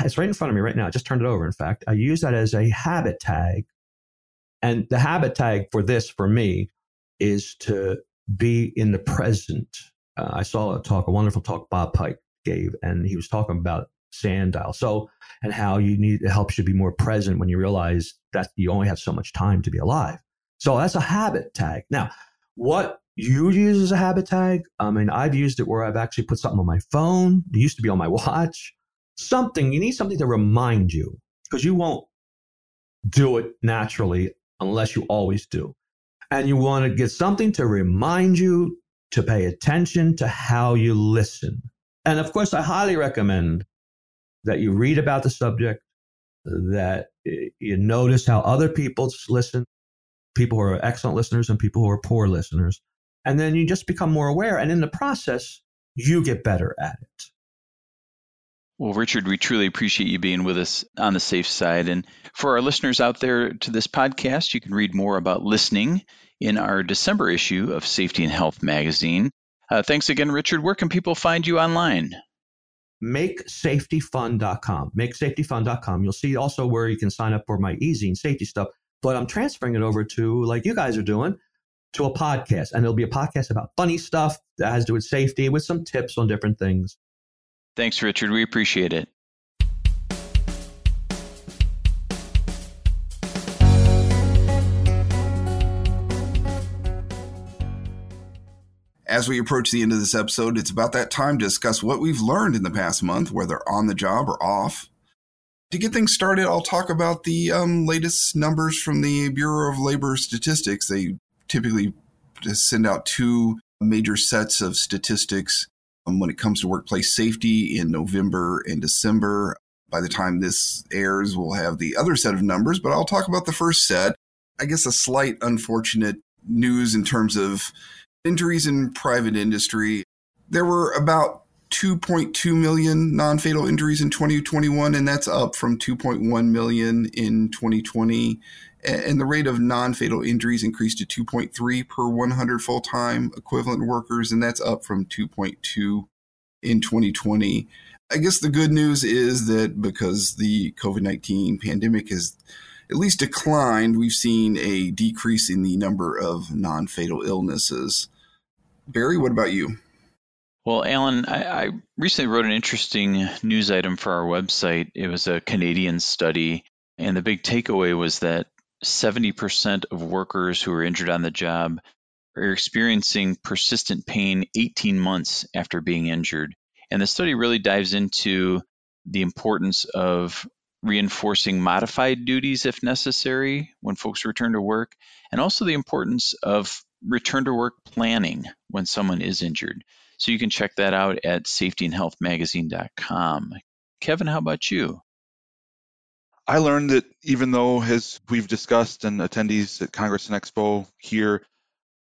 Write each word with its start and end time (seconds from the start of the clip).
it's 0.00 0.18
right 0.18 0.28
in 0.28 0.34
front 0.34 0.50
of 0.50 0.54
me 0.54 0.60
right 0.60 0.76
now. 0.76 0.86
I 0.86 0.90
just 0.90 1.06
turned 1.06 1.22
it 1.22 1.26
over. 1.26 1.46
In 1.46 1.52
fact, 1.52 1.84
I 1.88 1.92
use 1.92 2.20
that 2.20 2.34
as 2.34 2.54
a 2.54 2.68
habit 2.68 3.20
tag. 3.20 3.64
And 4.62 4.86
the 4.90 4.98
habit 4.98 5.34
tag 5.34 5.66
for 5.72 5.82
this, 5.82 6.08
for 6.08 6.28
me, 6.28 6.70
is 7.20 7.54
to 7.60 7.98
be 8.36 8.72
in 8.76 8.92
the 8.92 8.98
present. 8.98 9.68
Uh, 10.16 10.30
I 10.32 10.42
saw 10.42 10.76
a 10.76 10.82
talk, 10.82 11.06
a 11.06 11.10
wonderful 11.10 11.42
talk 11.42 11.68
Bob 11.70 11.92
Pike 11.92 12.18
gave, 12.44 12.74
and 12.82 13.06
he 13.06 13.16
was 13.16 13.28
talking 13.28 13.58
about 13.58 13.88
sand 14.12 14.52
dial. 14.52 14.72
So, 14.72 15.10
and 15.42 15.52
how 15.52 15.78
you 15.78 15.98
need, 15.98 16.22
it 16.22 16.30
helps 16.30 16.56
you 16.56 16.64
be 16.64 16.72
more 16.72 16.92
present 16.92 17.38
when 17.38 17.48
you 17.48 17.58
realize 17.58 18.14
that 18.32 18.50
you 18.56 18.70
only 18.70 18.88
have 18.88 18.98
so 18.98 19.12
much 19.12 19.32
time 19.32 19.62
to 19.62 19.70
be 19.70 19.78
alive. 19.78 20.18
So 20.58 20.76
that's 20.78 20.94
a 20.94 21.00
habit 21.00 21.52
tag. 21.54 21.82
Now, 21.90 22.10
what 22.54 23.00
you 23.16 23.50
use 23.50 23.80
as 23.80 23.92
a 23.92 23.96
habit 23.96 24.26
tag, 24.26 24.62
I 24.78 24.90
mean, 24.90 25.10
I've 25.10 25.34
used 25.34 25.60
it 25.60 25.68
where 25.68 25.84
I've 25.84 25.96
actually 25.96 26.24
put 26.24 26.38
something 26.38 26.58
on 26.58 26.66
my 26.66 26.80
phone. 26.90 27.44
It 27.52 27.58
used 27.58 27.76
to 27.76 27.82
be 27.82 27.88
on 27.88 27.98
my 27.98 28.08
watch. 28.08 28.74
Something, 29.16 29.72
you 29.72 29.80
need 29.80 29.92
something 29.92 30.18
to 30.18 30.26
remind 30.26 30.92
you 30.92 31.18
because 31.44 31.64
you 31.64 31.74
won't 31.74 32.04
do 33.08 33.38
it 33.38 33.52
naturally 33.62 34.32
unless 34.60 34.96
you 34.96 35.04
always 35.08 35.46
do. 35.46 35.74
And 36.30 36.48
you 36.48 36.56
want 36.56 36.84
to 36.84 36.94
get 36.94 37.10
something 37.10 37.52
to 37.52 37.66
remind 37.66 38.38
you 38.38 38.78
to 39.12 39.22
pay 39.22 39.44
attention 39.44 40.16
to 40.16 40.26
how 40.26 40.74
you 40.74 40.94
listen. 40.94 41.62
And 42.04 42.18
of 42.18 42.32
course, 42.32 42.52
I 42.52 42.62
highly 42.62 42.96
recommend 42.96 43.64
that 44.42 44.58
you 44.58 44.72
read 44.72 44.98
about 44.98 45.22
the 45.22 45.30
subject, 45.30 45.82
that 46.44 47.06
you 47.24 47.76
notice 47.76 48.26
how 48.26 48.40
other 48.40 48.68
people 48.68 49.12
listen, 49.28 49.64
people 50.34 50.58
who 50.58 50.64
are 50.64 50.84
excellent 50.84 51.16
listeners 51.16 51.48
and 51.48 51.58
people 51.58 51.82
who 51.82 51.90
are 51.90 52.00
poor 52.00 52.26
listeners. 52.26 52.82
And 53.24 53.38
then 53.38 53.54
you 53.54 53.66
just 53.66 53.86
become 53.86 54.12
more 54.12 54.28
aware. 54.28 54.58
And 54.58 54.70
in 54.70 54.80
the 54.80 54.88
process, 54.88 55.60
you 55.94 56.22
get 56.22 56.44
better 56.44 56.74
at 56.78 56.98
it. 57.00 57.24
Well, 58.78 58.92
Richard, 58.92 59.28
we 59.28 59.38
truly 59.38 59.66
appreciate 59.66 60.08
you 60.08 60.18
being 60.18 60.42
with 60.42 60.58
us 60.58 60.84
on 60.98 61.14
the 61.14 61.20
safe 61.20 61.46
side. 61.46 61.88
And 61.88 62.06
for 62.34 62.52
our 62.52 62.60
listeners 62.60 63.00
out 63.00 63.20
there 63.20 63.52
to 63.52 63.70
this 63.70 63.86
podcast, 63.86 64.52
you 64.52 64.60
can 64.60 64.74
read 64.74 64.94
more 64.94 65.16
about 65.16 65.44
listening 65.44 66.02
in 66.40 66.58
our 66.58 66.82
December 66.82 67.30
issue 67.30 67.72
of 67.72 67.86
Safety 67.86 68.24
and 68.24 68.32
Health 68.32 68.62
magazine. 68.62 69.30
Uh, 69.70 69.82
thanks 69.82 70.10
again, 70.10 70.30
Richard. 70.30 70.62
Where 70.62 70.74
can 70.74 70.88
people 70.88 71.14
find 71.14 71.46
you 71.46 71.60
online? 71.60 72.10
MakeSafetyFun.com. 73.02 74.90
MakeSafetyFun.com. 74.98 76.02
You'll 76.02 76.12
see 76.12 76.36
also 76.36 76.66
where 76.66 76.88
you 76.88 76.96
can 76.96 77.10
sign 77.10 77.32
up 77.32 77.44
for 77.46 77.58
my 77.58 77.74
easy 77.80 78.08
and 78.08 78.18
safety 78.18 78.44
stuff. 78.44 78.68
But 79.02 79.16
I'm 79.16 79.26
transferring 79.26 79.76
it 79.76 79.82
over 79.82 80.02
to, 80.02 80.44
like 80.44 80.64
you 80.64 80.74
guys 80.74 80.96
are 80.96 81.02
doing, 81.02 81.36
to 81.94 82.04
a 82.04 82.12
podcast. 82.12 82.72
And 82.72 82.84
it'll 82.84 82.94
be 82.94 83.02
a 83.02 83.08
podcast 83.08 83.50
about 83.50 83.70
funny 83.76 83.98
stuff 83.98 84.36
that 84.58 84.70
has 84.70 84.84
to 84.84 84.88
do 84.88 84.92
with 84.94 85.04
safety 85.04 85.48
with 85.48 85.64
some 85.64 85.84
tips 85.84 86.18
on 86.18 86.28
different 86.28 86.58
things. 86.58 86.96
Thanks, 87.76 88.02
Richard. 88.02 88.30
We 88.30 88.42
appreciate 88.42 88.92
it. 88.92 89.08
As 99.06 99.28
we 99.28 99.38
approach 99.38 99.70
the 99.70 99.82
end 99.82 99.92
of 99.92 100.00
this 100.00 100.14
episode, 100.14 100.58
it's 100.58 100.70
about 100.70 100.92
that 100.92 101.10
time 101.10 101.38
to 101.38 101.44
discuss 101.44 101.82
what 101.82 102.00
we've 102.00 102.20
learned 102.20 102.56
in 102.56 102.64
the 102.64 102.70
past 102.70 103.02
month, 103.02 103.30
whether 103.30 103.60
on 103.68 103.86
the 103.86 103.94
job 103.94 104.28
or 104.28 104.42
off. 104.42 104.88
To 105.70 105.78
get 105.78 105.92
things 105.92 106.12
started, 106.12 106.46
I'll 106.46 106.62
talk 106.62 106.90
about 106.90 107.22
the 107.24 107.52
um, 107.52 107.86
latest 107.86 108.34
numbers 108.34 108.80
from 108.80 109.02
the 109.02 109.28
Bureau 109.28 109.72
of 109.72 109.78
Labor 109.78 110.16
Statistics. 110.16 110.88
They 110.88 111.16
typically 111.54 111.94
send 112.52 112.84
out 112.84 113.06
two 113.06 113.58
major 113.80 114.16
sets 114.16 114.60
of 114.60 114.76
statistics 114.76 115.68
um, 116.06 116.18
when 116.18 116.28
it 116.28 116.36
comes 116.36 116.60
to 116.60 116.68
workplace 116.68 117.14
safety 117.14 117.78
in 117.78 117.92
November 117.92 118.64
and 118.66 118.82
December. 118.82 119.56
By 119.88 120.00
the 120.00 120.08
time 120.08 120.40
this 120.40 120.82
airs, 120.92 121.36
we'll 121.36 121.52
have 121.52 121.78
the 121.78 121.96
other 121.96 122.16
set 122.16 122.34
of 122.34 122.42
numbers, 122.42 122.80
but 122.80 122.90
I'll 122.90 123.04
talk 123.04 123.28
about 123.28 123.46
the 123.46 123.52
first 123.52 123.86
set. 123.86 124.16
I 124.60 124.64
guess 124.64 124.84
a 124.84 124.90
slight 124.90 125.36
unfortunate 125.42 126.16
news 126.48 126.94
in 126.94 127.04
terms 127.04 127.36
of 127.36 127.62
injuries 128.24 128.66
in 128.66 128.92
private 128.92 129.36
industry. 129.36 130.02
There 130.48 130.64
were 130.64 130.92
about 130.92 131.42
2.2 131.70 132.56
million 132.56 133.14
non 133.14 133.38
fatal 133.38 133.66
injuries 133.66 134.00
in 134.00 134.10
2021, 134.10 134.94
and 134.94 135.06
that's 135.06 135.28
up 135.28 135.54
from 135.54 135.78
2.1 135.78 136.48
million 136.48 137.06
in 137.14 137.50
2020. 137.50 138.40
And 138.84 139.20
the 139.20 139.24
rate 139.24 139.46
of 139.46 139.60
non 139.60 139.94
fatal 139.94 140.22
injuries 140.22 140.62
increased 140.62 140.98
to 140.98 141.24
2.3 141.24 141.88
per 141.88 142.08
100 142.08 142.62
full 142.62 142.80
time 142.80 143.30
equivalent 143.36 143.86
workers, 143.86 144.30
and 144.30 144.42
that's 144.42 144.60
up 144.60 144.84
from 144.84 145.06
2.2 145.06 146.06
in 146.62 146.80
2020. 146.80 147.68
I 148.12 148.18
guess 148.18 148.38
the 148.38 148.50
good 148.50 148.70
news 148.70 149.02
is 149.02 149.46
that 149.46 149.80
because 149.80 150.36
the 150.36 150.72
COVID 150.72 151.00
19 151.00 151.58
pandemic 151.58 152.10
has 152.10 152.36
at 152.90 152.96
least 152.96 153.20
declined, 153.20 153.98
we've 153.98 154.12
seen 154.12 154.58
a 154.58 154.90
decrease 154.90 155.50
in 155.50 155.62
the 155.62 155.76
number 155.76 156.18
of 156.18 156.54
non 156.54 156.86
fatal 156.86 157.22
illnesses. 157.22 158.08
Barry, 158.86 159.16
what 159.16 159.32
about 159.32 159.52
you? 159.52 159.78
Well, 160.64 160.84
Alan, 160.84 161.26
I, 161.26 161.64
I, 161.64 161.70
recently 161.98 162.28
wrote 162.28 162.46
an 162.46 162.52
interesting 162.52 163.28
news 163.42 163.70
item 163.70 163.96
for 163.96 164.12
our 164.12 164.24
website. 164.24 164.90
It 164.94 165.08
was 165.08 165.26
a 165.26 165.40
Canadian 165.40 166.00
study, 166.00 166.64
and 166.96 167.16
the 167.16 167.22
big 167.22 167.42
takeaway 167.42 167.96
was 167.96 168.20
that 168.20 168.46
70% 168.82 169.84
of 169.90 170.02
workers 170.02 170.62
who 170.62 170.72
are 170.72 170.82
injured 170.82 171.10
on 171.10 171.22
the 171.22 171.30
job 171.30 171.78
are 172.36 172.52
experiencing 172.52 173.36
persistent 173.42 174.06
pain 174.06 174.44
18 174.56 174.98
months 174.98 175.46
after 175.54 175.80
being 175.80 176.08
injured. 176.08 176.54
And 176.90 177.00
the 177.00 177.06
study 177.06 177.34
really 177.34 177.58
dives 177.58 177.94
into 177.94 178.60
the 179.06 179.22
importance 179.22 179.84
of 179.84 180.46
reinforcing 180.82 181.60
modified 181.60 182.24
duties 182.24 182.66
if 182.66 182.82
necessary 182.82 183.70
when 183.80 183.96
folks 183.96 184.24
return 184.24 184.52
to 184.52 184.60
work, 184.60 184.92
and 185.32 185.40
also 185.40 185.64
the 185.64 185.74
importance 185.74 186.34
of 186.42 186.82
return 187.06 187.44
to 187.46 187.54
work 187.54 187.74
planning 187.84 188.44
when 188.68 188.86
someone 188.86 189.20
is 189.20 189.42
injured. 189.42 189.84
So 190.18 190.30
you 190.30 190.38
can 190.38 190.50
check 190.50 190.76
that 190.76 190.94
out 190.94 191.18
at 191.24 191.44
safetyandhealthmagazine.com. 191.44 193.52
Kevin, 194.00 194.26
how 194.26 194.38
about 194.38 194.70
you? 194.70 195.00
I 196.46 196.58
learned 196.58 196.90
that 196.90 197.04
even 197.22 197.52
though, 197.52 197.82
as 197.82 198.20
we've 198.28 198.46
discussed 198.46 199.04
and 199.04 199.20
attendees 199.20 199.80
at 199.80 199.92
Congress 199.92 200.28
and 200.28 200.40
Expo 200.40 200.86
here, 200.98 201.42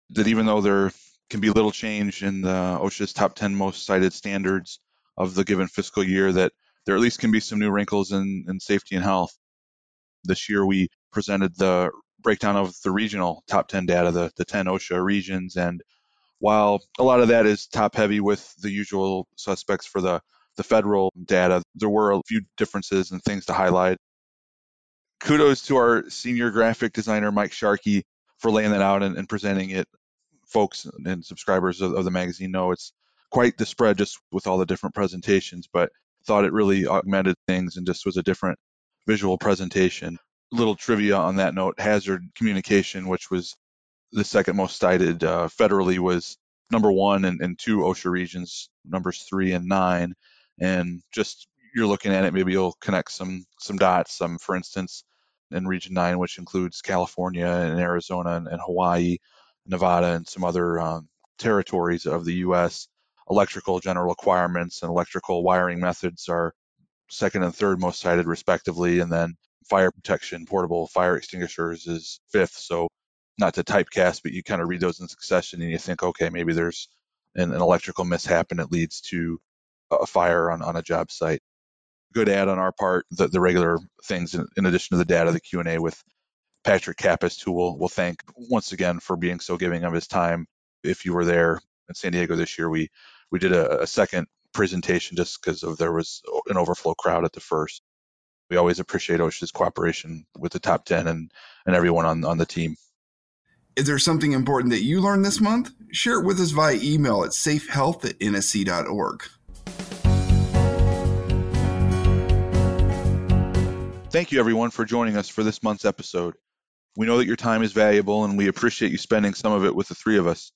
that 0.09 0.27
even 0.27 0.45
though 0.45 0.59
there 0.59 0.91
can 1.29 1.39
be 1.39 1.49
little 1.49 1.71
change 1.71 2.23
in 2.23 2.41
the 2.41 2.77
OSHA's 2.81 3.13
top 3.13 3.35
10 3.35 3.55
most 3.55 3.85
cited 3.85 4.11
standards 4.11 4.79
of 5.17 5.33
the 5.33 5.45
given 5.45 5.67
fiscal 5.67 6.03
year, 6.03 6.33
that 6.33 6.51
there 6.85 6.95
at 6.95 7.01
least 7.01 7.19
can 7.19 7.31
be 7.31 7.39
some 7.39 7.57
new 7.57 7.71
wrinkles 7.71 8.11
in, 8.11 8.45
in 8.49 8.59
safety 8.59 8.95
and 8.95 9.03
health. 9.03 9.33
This 10.25 10.49
year 10.49 10.65
we 10.65 10.89
presented 11.13 11.57
the 11.57 11.91
breakdown 12.19 12.57
of 12.57 12.75
the 12.83 12.91
regional 12.91 13.43
top 13.47 13.69
10 13.69 13.85
data, 13.85 14.11
the, 14.11 14.29
the 14.35 14.45
10 14.45 14.65
OSHA 14.65 15.01
regions. 15.01 15.55
And 15.55 15.81
while 16.39 16.81
a 16.99 17.03
lot 17.03 17.21
of 17.21 17.29
that 17.29 17.45
is 17.45 17.67
top 17.67 17.95
heavy 17.95 18.19
with 18.19 18.53
the 18.61 18.69
usual 18.69 19.27
suspects 19.37 19.85
for 19.85 20.01
the, 20.01 20.21
the 20.57 20.63
federal 20.63 21.13
data, 21.23 21.63
there 21.75 21.89
were 21.89 22.11
a 22.11 22.21
few 22.27 22.41
differences 22.57 23.11
and 23.11 23.23
things 23.23 23.45
to 23.45 23.53
highlight 23.53 23.97
kudos 25.23 25.61
to 25.61 25.77
our 25.77 26.09
senior 26.09 26.51
graphic 26.51 26.91
designer 26.91 27.31
Mike 27.31 27.53
Sharkey 27.53 28.03
for 28.39 28.51
laying 28.51 28.71
that 28.71 28.81
out 28.81 29.03
and, 29.03 29.17
and 29.17 29.27
presenting 29.27 29.69
it. 29.69 29.87
Folks 30.47 30.85
and 31.05 31.25
subscribers 31.25 31.81
of, 31.81 31.93
of, 31.93 32.05
the 32.05 32.11
magazine 32.11 32.51
know 32.51 32.71
it's 32.71 32.91
quite 33.31 33.57
the 33.57 33.65
spread 33.65 33.97
just 33.97 34.19
with 34.31 34.45
all 34.45 34.57
the 34.57 34.65
different 34.65 34.93
presentations, 34.93 35.67
but 35.71 35.89
thought 36.27 36.45
it 36.45 36.53
really 36.53 36.85
augmented 36.85 37.35
things 37.47 37.77
and 37.77 37.87
just 37.87 38.05
was 38.05 38.17
a 38.17 38.23
different 38.23 38.59
visual 39.07 39.37
presentation. 39.37 40.19
Little 40.51 40.75
trivia 40.75 41.15
on 41.15 41.37
that 41.37 41.55
note: 41.55 41.79
hazard 41.79 42.21
communication, 42.35 43.07
which 43.07 43.31
was 43.31 43.55
the 44.11 44.23
second 44.23 44.57
most 44.57 44.77
cited 44.77 45.23
uh, 45.23 45.47
federally, 45.47 45.97
was 45.97 46.37
number 46.69 46.91
one 46.91 47.25
and, 47.25 47.41
and 47.41 47.57
two 47.57 47.79
OSHA 47.79 48.11
regions, 48.11 48.69
numbers 48.85 49.25
three 49.27 49.53
and 49.53 49.65
nine. 49.65 50.13
And 50.59 51.01
just 51.11 51.47
you're 51.73 51.87
looking 51.87 52.13
at 52.13 52.25
it, 52.25 52.33
maybe 52.33 52.51
you'll 52.51 52.77
connect 52.81 53.11
some 53.11 53.45
some 53.59 53.77
dots. 53.77 54.15
Some, 54.15 54.37
for 54.37 54.55
instance, 54.55 55.03
in 55.53 55.67
Region 55.67 55.93
9, 55.93 56.19
which 56.19 56.37
includes 56.37 56.81
California 56.81 57.47
and 57.47 57.79
Arizona 57.79 58.37
and, 58.37 58.47
and 58.47 58.59
Hawaii, 58.65 59.17
Nevada, 59.65 60.13
and 60.13 60.27
some 60.27 60.43
other 60.43 60.79
um, 60.79 61.07
territories 61.37 62.05
of 62.05 62.25
the 62.25 62.35
U.S. 62.35 62.87
Electrical 63.29 63.79
general 63.79 64.07
requirements 64.07 64.81
and 64.81 64.89
electrical 64.89 65.43
wiring 65.43 65.79
methods 65.79 66.27
are 66.29 66.53
second 67.09 67.43
and 67.43 67.55
third 67.55 67.79
most 67.79 67.99
cited, 67.99 68.25
respectively. 68.25 68.99
And 68.99 69.11
then 69.11 69.35
fire 69.69 69.91
protection, 69.91 70.45
portable 70.45 70.87
fire 70.87 71.15
extinguishers 71.17 71.87
is 71.87 72.19
fifth. 72.31 72.57
So, 72.57 72.87
not 73.39 73.55
to 73.55 73.63
typecast, 73.63 74.21
but 74.23 74.31
you 74.31 74.43
kind 74.43 74.61
of 74.61 74.67
read 74.67 74.81
those 74.81 74.99
in 74.99 75.07
succession 75.07 75.61
and 75.61 75.71
you 75.71 75.79
think, 75.79 76.03
okay, 76.03 76.29
maybe 76.29 76.53
there's 76.53 76.87
an, 77.35 77.51
an 77.51 77.61
electrical 77.61 78.05
mishap 78.05 78.51
and 78.51 78.59
it 78.59 78.71
leads 78.71 79.01
to 79.01 79.39
a 79.91 80.05
fire 80.05 80.51
on, 80.51 80.61
on 80.61 80.75
a 80.75 80.81
job 80.81 81.11
site 81.11 81.41
good 82.13 82.29
ad 82.29 82.47
on 82.47 82.59
our 82.59 82.71
part. 82.71 83.05
The, 83.11 83.27
the 83.27 83.41
regular 83.41 83.79
things, 84.03 84.33
in, 84.33 84.47
in, 84.57 84.65
addition 84.65 84.95
to 84.95 84.97
the 84.97 85.05
data, 85.05 85.31
the 85.31 85.39
Q 85.39 85.59
and 85.59 85.69
A 85.69 85.81
with 85.81 86.01
Patrick 86.63 86.97
Kapust, 86.97 87.43
who 87.43 87.51
we'll, 87.51 87.77
we'll 87.77 87.89
thank 87.89 88.21
once 88.35 88.71
again 88.71 88.99
for 88.99 89.17
being 89.17 89.39
so 89.39 89.57
giving 89.57 89.83
of 89.83 89.93
his 89.93 90.07
time. 90.07 90.47
If 90.83 91.05
you 91.05 91.13
were 91.13 91.25
there 91.25 91.61
in 91.89 91.95
San 91.95 92.11
Diego 92.11 92.35
this 92.35 92.57
year, 92.57 92.69
we 92.69 92.89
we 93.31 93.39
did 93.39 93.51
a, 93.51 93.81
a 93.81 93.87
second 93.87 94.27
presentation 94.53 95.17
just 95.17 95.41
because 95.41 95.63
of 95.63 95.77
there 95.77 95.91
was 95.91 96.21
an 96.47 96.57
overflow 96.57 96.93
crowd 96.93 97.25
at 97.25 97.33
the 97.33 97.39
first. 97.39 97.81
We 98.49 98.57
always 98.57 98.79
appreciate 98.79 99.19
OSHA's 99.19 99.51
cooperation 99.51 100.25
with 100.37 100.51
the 100.51 100.59
top 100.59 100.85
10 100.85 101.07
and, 101.07 101.31
and 101.65 101.75
everyone 101.75 102.05
on, 102.05 102.23
on 102.23 102.37
the 102.37 102.45
team. 102.45 102.75
Is 103.75 103.87
there 103.87 103.97
something 103.97 104.33
important 104.33 104.71
that 104.71 104.83
you 104.83 105.01
learned 105.01 105.25
this 105.25 105.41
month? 105.41 105.71
Share 105.91 106.19
it 106.19 106.25
with 106.25 106.39
us 106.39 106.51
via 106.51 106.75
email 106.75 107.23
at 107.23 107.31
safehealth 107.31 108.05
at 108.05 108.19
nsc.org. 108.19 109.23
Thank 114.13 114.31
you, 114.31 114.39
everyone, 114.39 114.69
for 114.69 114.85
joining 114.85 115.17
us 115.17 115.27
for 115.27 115.43
this 115.43 115.63
month's 115.63 115.85
episode. 115.85 116.35
We 116.95 117.07
know 117.07 117.17
that 117.17 117.25
your 117.25 117.35
time 117.35 117.63
is 117.63 117.71
valuable 117.71 118.25
and 118.25 118.37
we 118.37 118.47
appreciate 118.47 118.91
you 118.91 118.99
spending 118.99 119.33
some 119.33 119.51
of 119.51 119.65
it 119.65 119.73
with 119.73 119.87
the 119.87 119.95
three 119.95 120.19
of 120.19 120.27
us. 120.27 120.51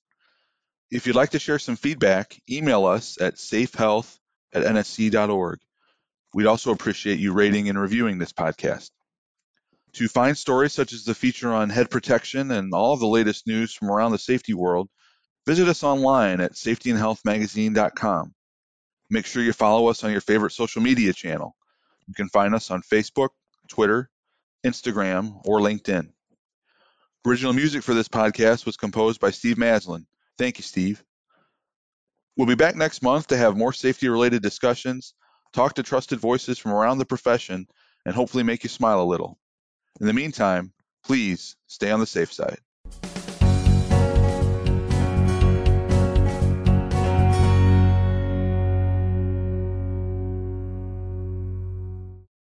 If 0.92 1.08
you'd 1.08 1.16
like 1.16 1.30
to 1.30 1.40
share 1.40 1.58
some 1.58 1.74
feedback, 1.74 2.40
email 2.48 2.86
us 2.86 3.20
at 3.20 3.34
safehealth 3.34 4.16
at 4.52 4.62
nsc.org. 4.62 5.58
We'd 6.34 6.46
also 6.46 6.70
appreciate 6.70 7.18
you 7.18 7.32
rating 7.32 7.68
and 7.68 7.76
reviewing 7.76 8.18
this 8.18 8.32
podcast. 8.32 8.90
To 9.94 10.06
find 10.06 10.38
stories 10.38 10.72
such 10.72 10.92
as 10.92 11.02
the 11.02 11.16
feature 11.16 11.52
on 11.52 11.68
head 11.68 11.90
protection 11.90 12.52
and 12.52 12.72
all 12.72 12.92
of 12.92 13.00
the 13.00 13.08
latest 13.08 13.48
news 13.48 13.74
from 13.74 13.90
around 13.90 14.12
the 14.12 14.18
safety 14.18 14.54
world, 14.54 14.88
visit 15.48 15.66
us 15.66 15.82
online 15.82 16.40
at 16.40 16.52
safetyandhealthmagazine.com. 16.52 18.34
Make 19.10 19.26
sure 19.26 19.42
you 19.42 19.52
follow 19.52 19.88
us 19.88 20.04
on 20.04 20.12
your 20.12 20.20
favorite 20.20 20.52
social 20.52 20.80
media 20.80 21.12
channel. 21.12 21.56
You 22.06 22.14
can 22.14 22.28
find 22.28 22.54
us 22.54 22.70
on 22.70 22.82
Facebook, 22.82 23.30
Twitter, 23.68 24.10
Instagram, 24.66 25.40
or 25.44 25.60
LinkedIn. 25.60 26.10
Original 27.26 27.52
music 27.52 27.82
for 27.82 27.94
this 27.94 28.08
podcast 28.08 28.66
was 28.66 28.76
composed 28.76 29.20
by 29.20 29.30
Steve 29.30 29.56
Maslin. 29.56 30.06
Thank 30.38 30.58
you, 30.58 30.62
Steve. 30.62 31.04
We'll 32.36 32.46
be 32.46 32.54
back 32.54 32.76
next 32.76 33.02
month 33.02 33.26
to 33.28 33.36
have 33.36 33.56
more 33.56 33.72
safety 33.72 34.08
related 34.08 34.42
discussions, 34.42 35.14
talk 35.52 35.74
to 35.74 35.82
trusted 35.82 36.20
voices 36.20 36.58
from 36.58 36.72
around 36.72 36.98
the 36.98 37.04
profession, 37.04 37.66
and 38.06 38.14
hopefully 38.14 38.44
make 38.44 38.62
you 38.62 38.68
smile 38.68 39.02
a 39.02 39.04
little. 39.04 39.38
In 40.00 40.06
the 40.06 40.12
meantime, 40.12 40.72
please 41.04 41.56
stay 41.66 41.90
on 41.90 42.00
the 42.00 42.06
safe 42.06 42.32
side. 42.32 42.58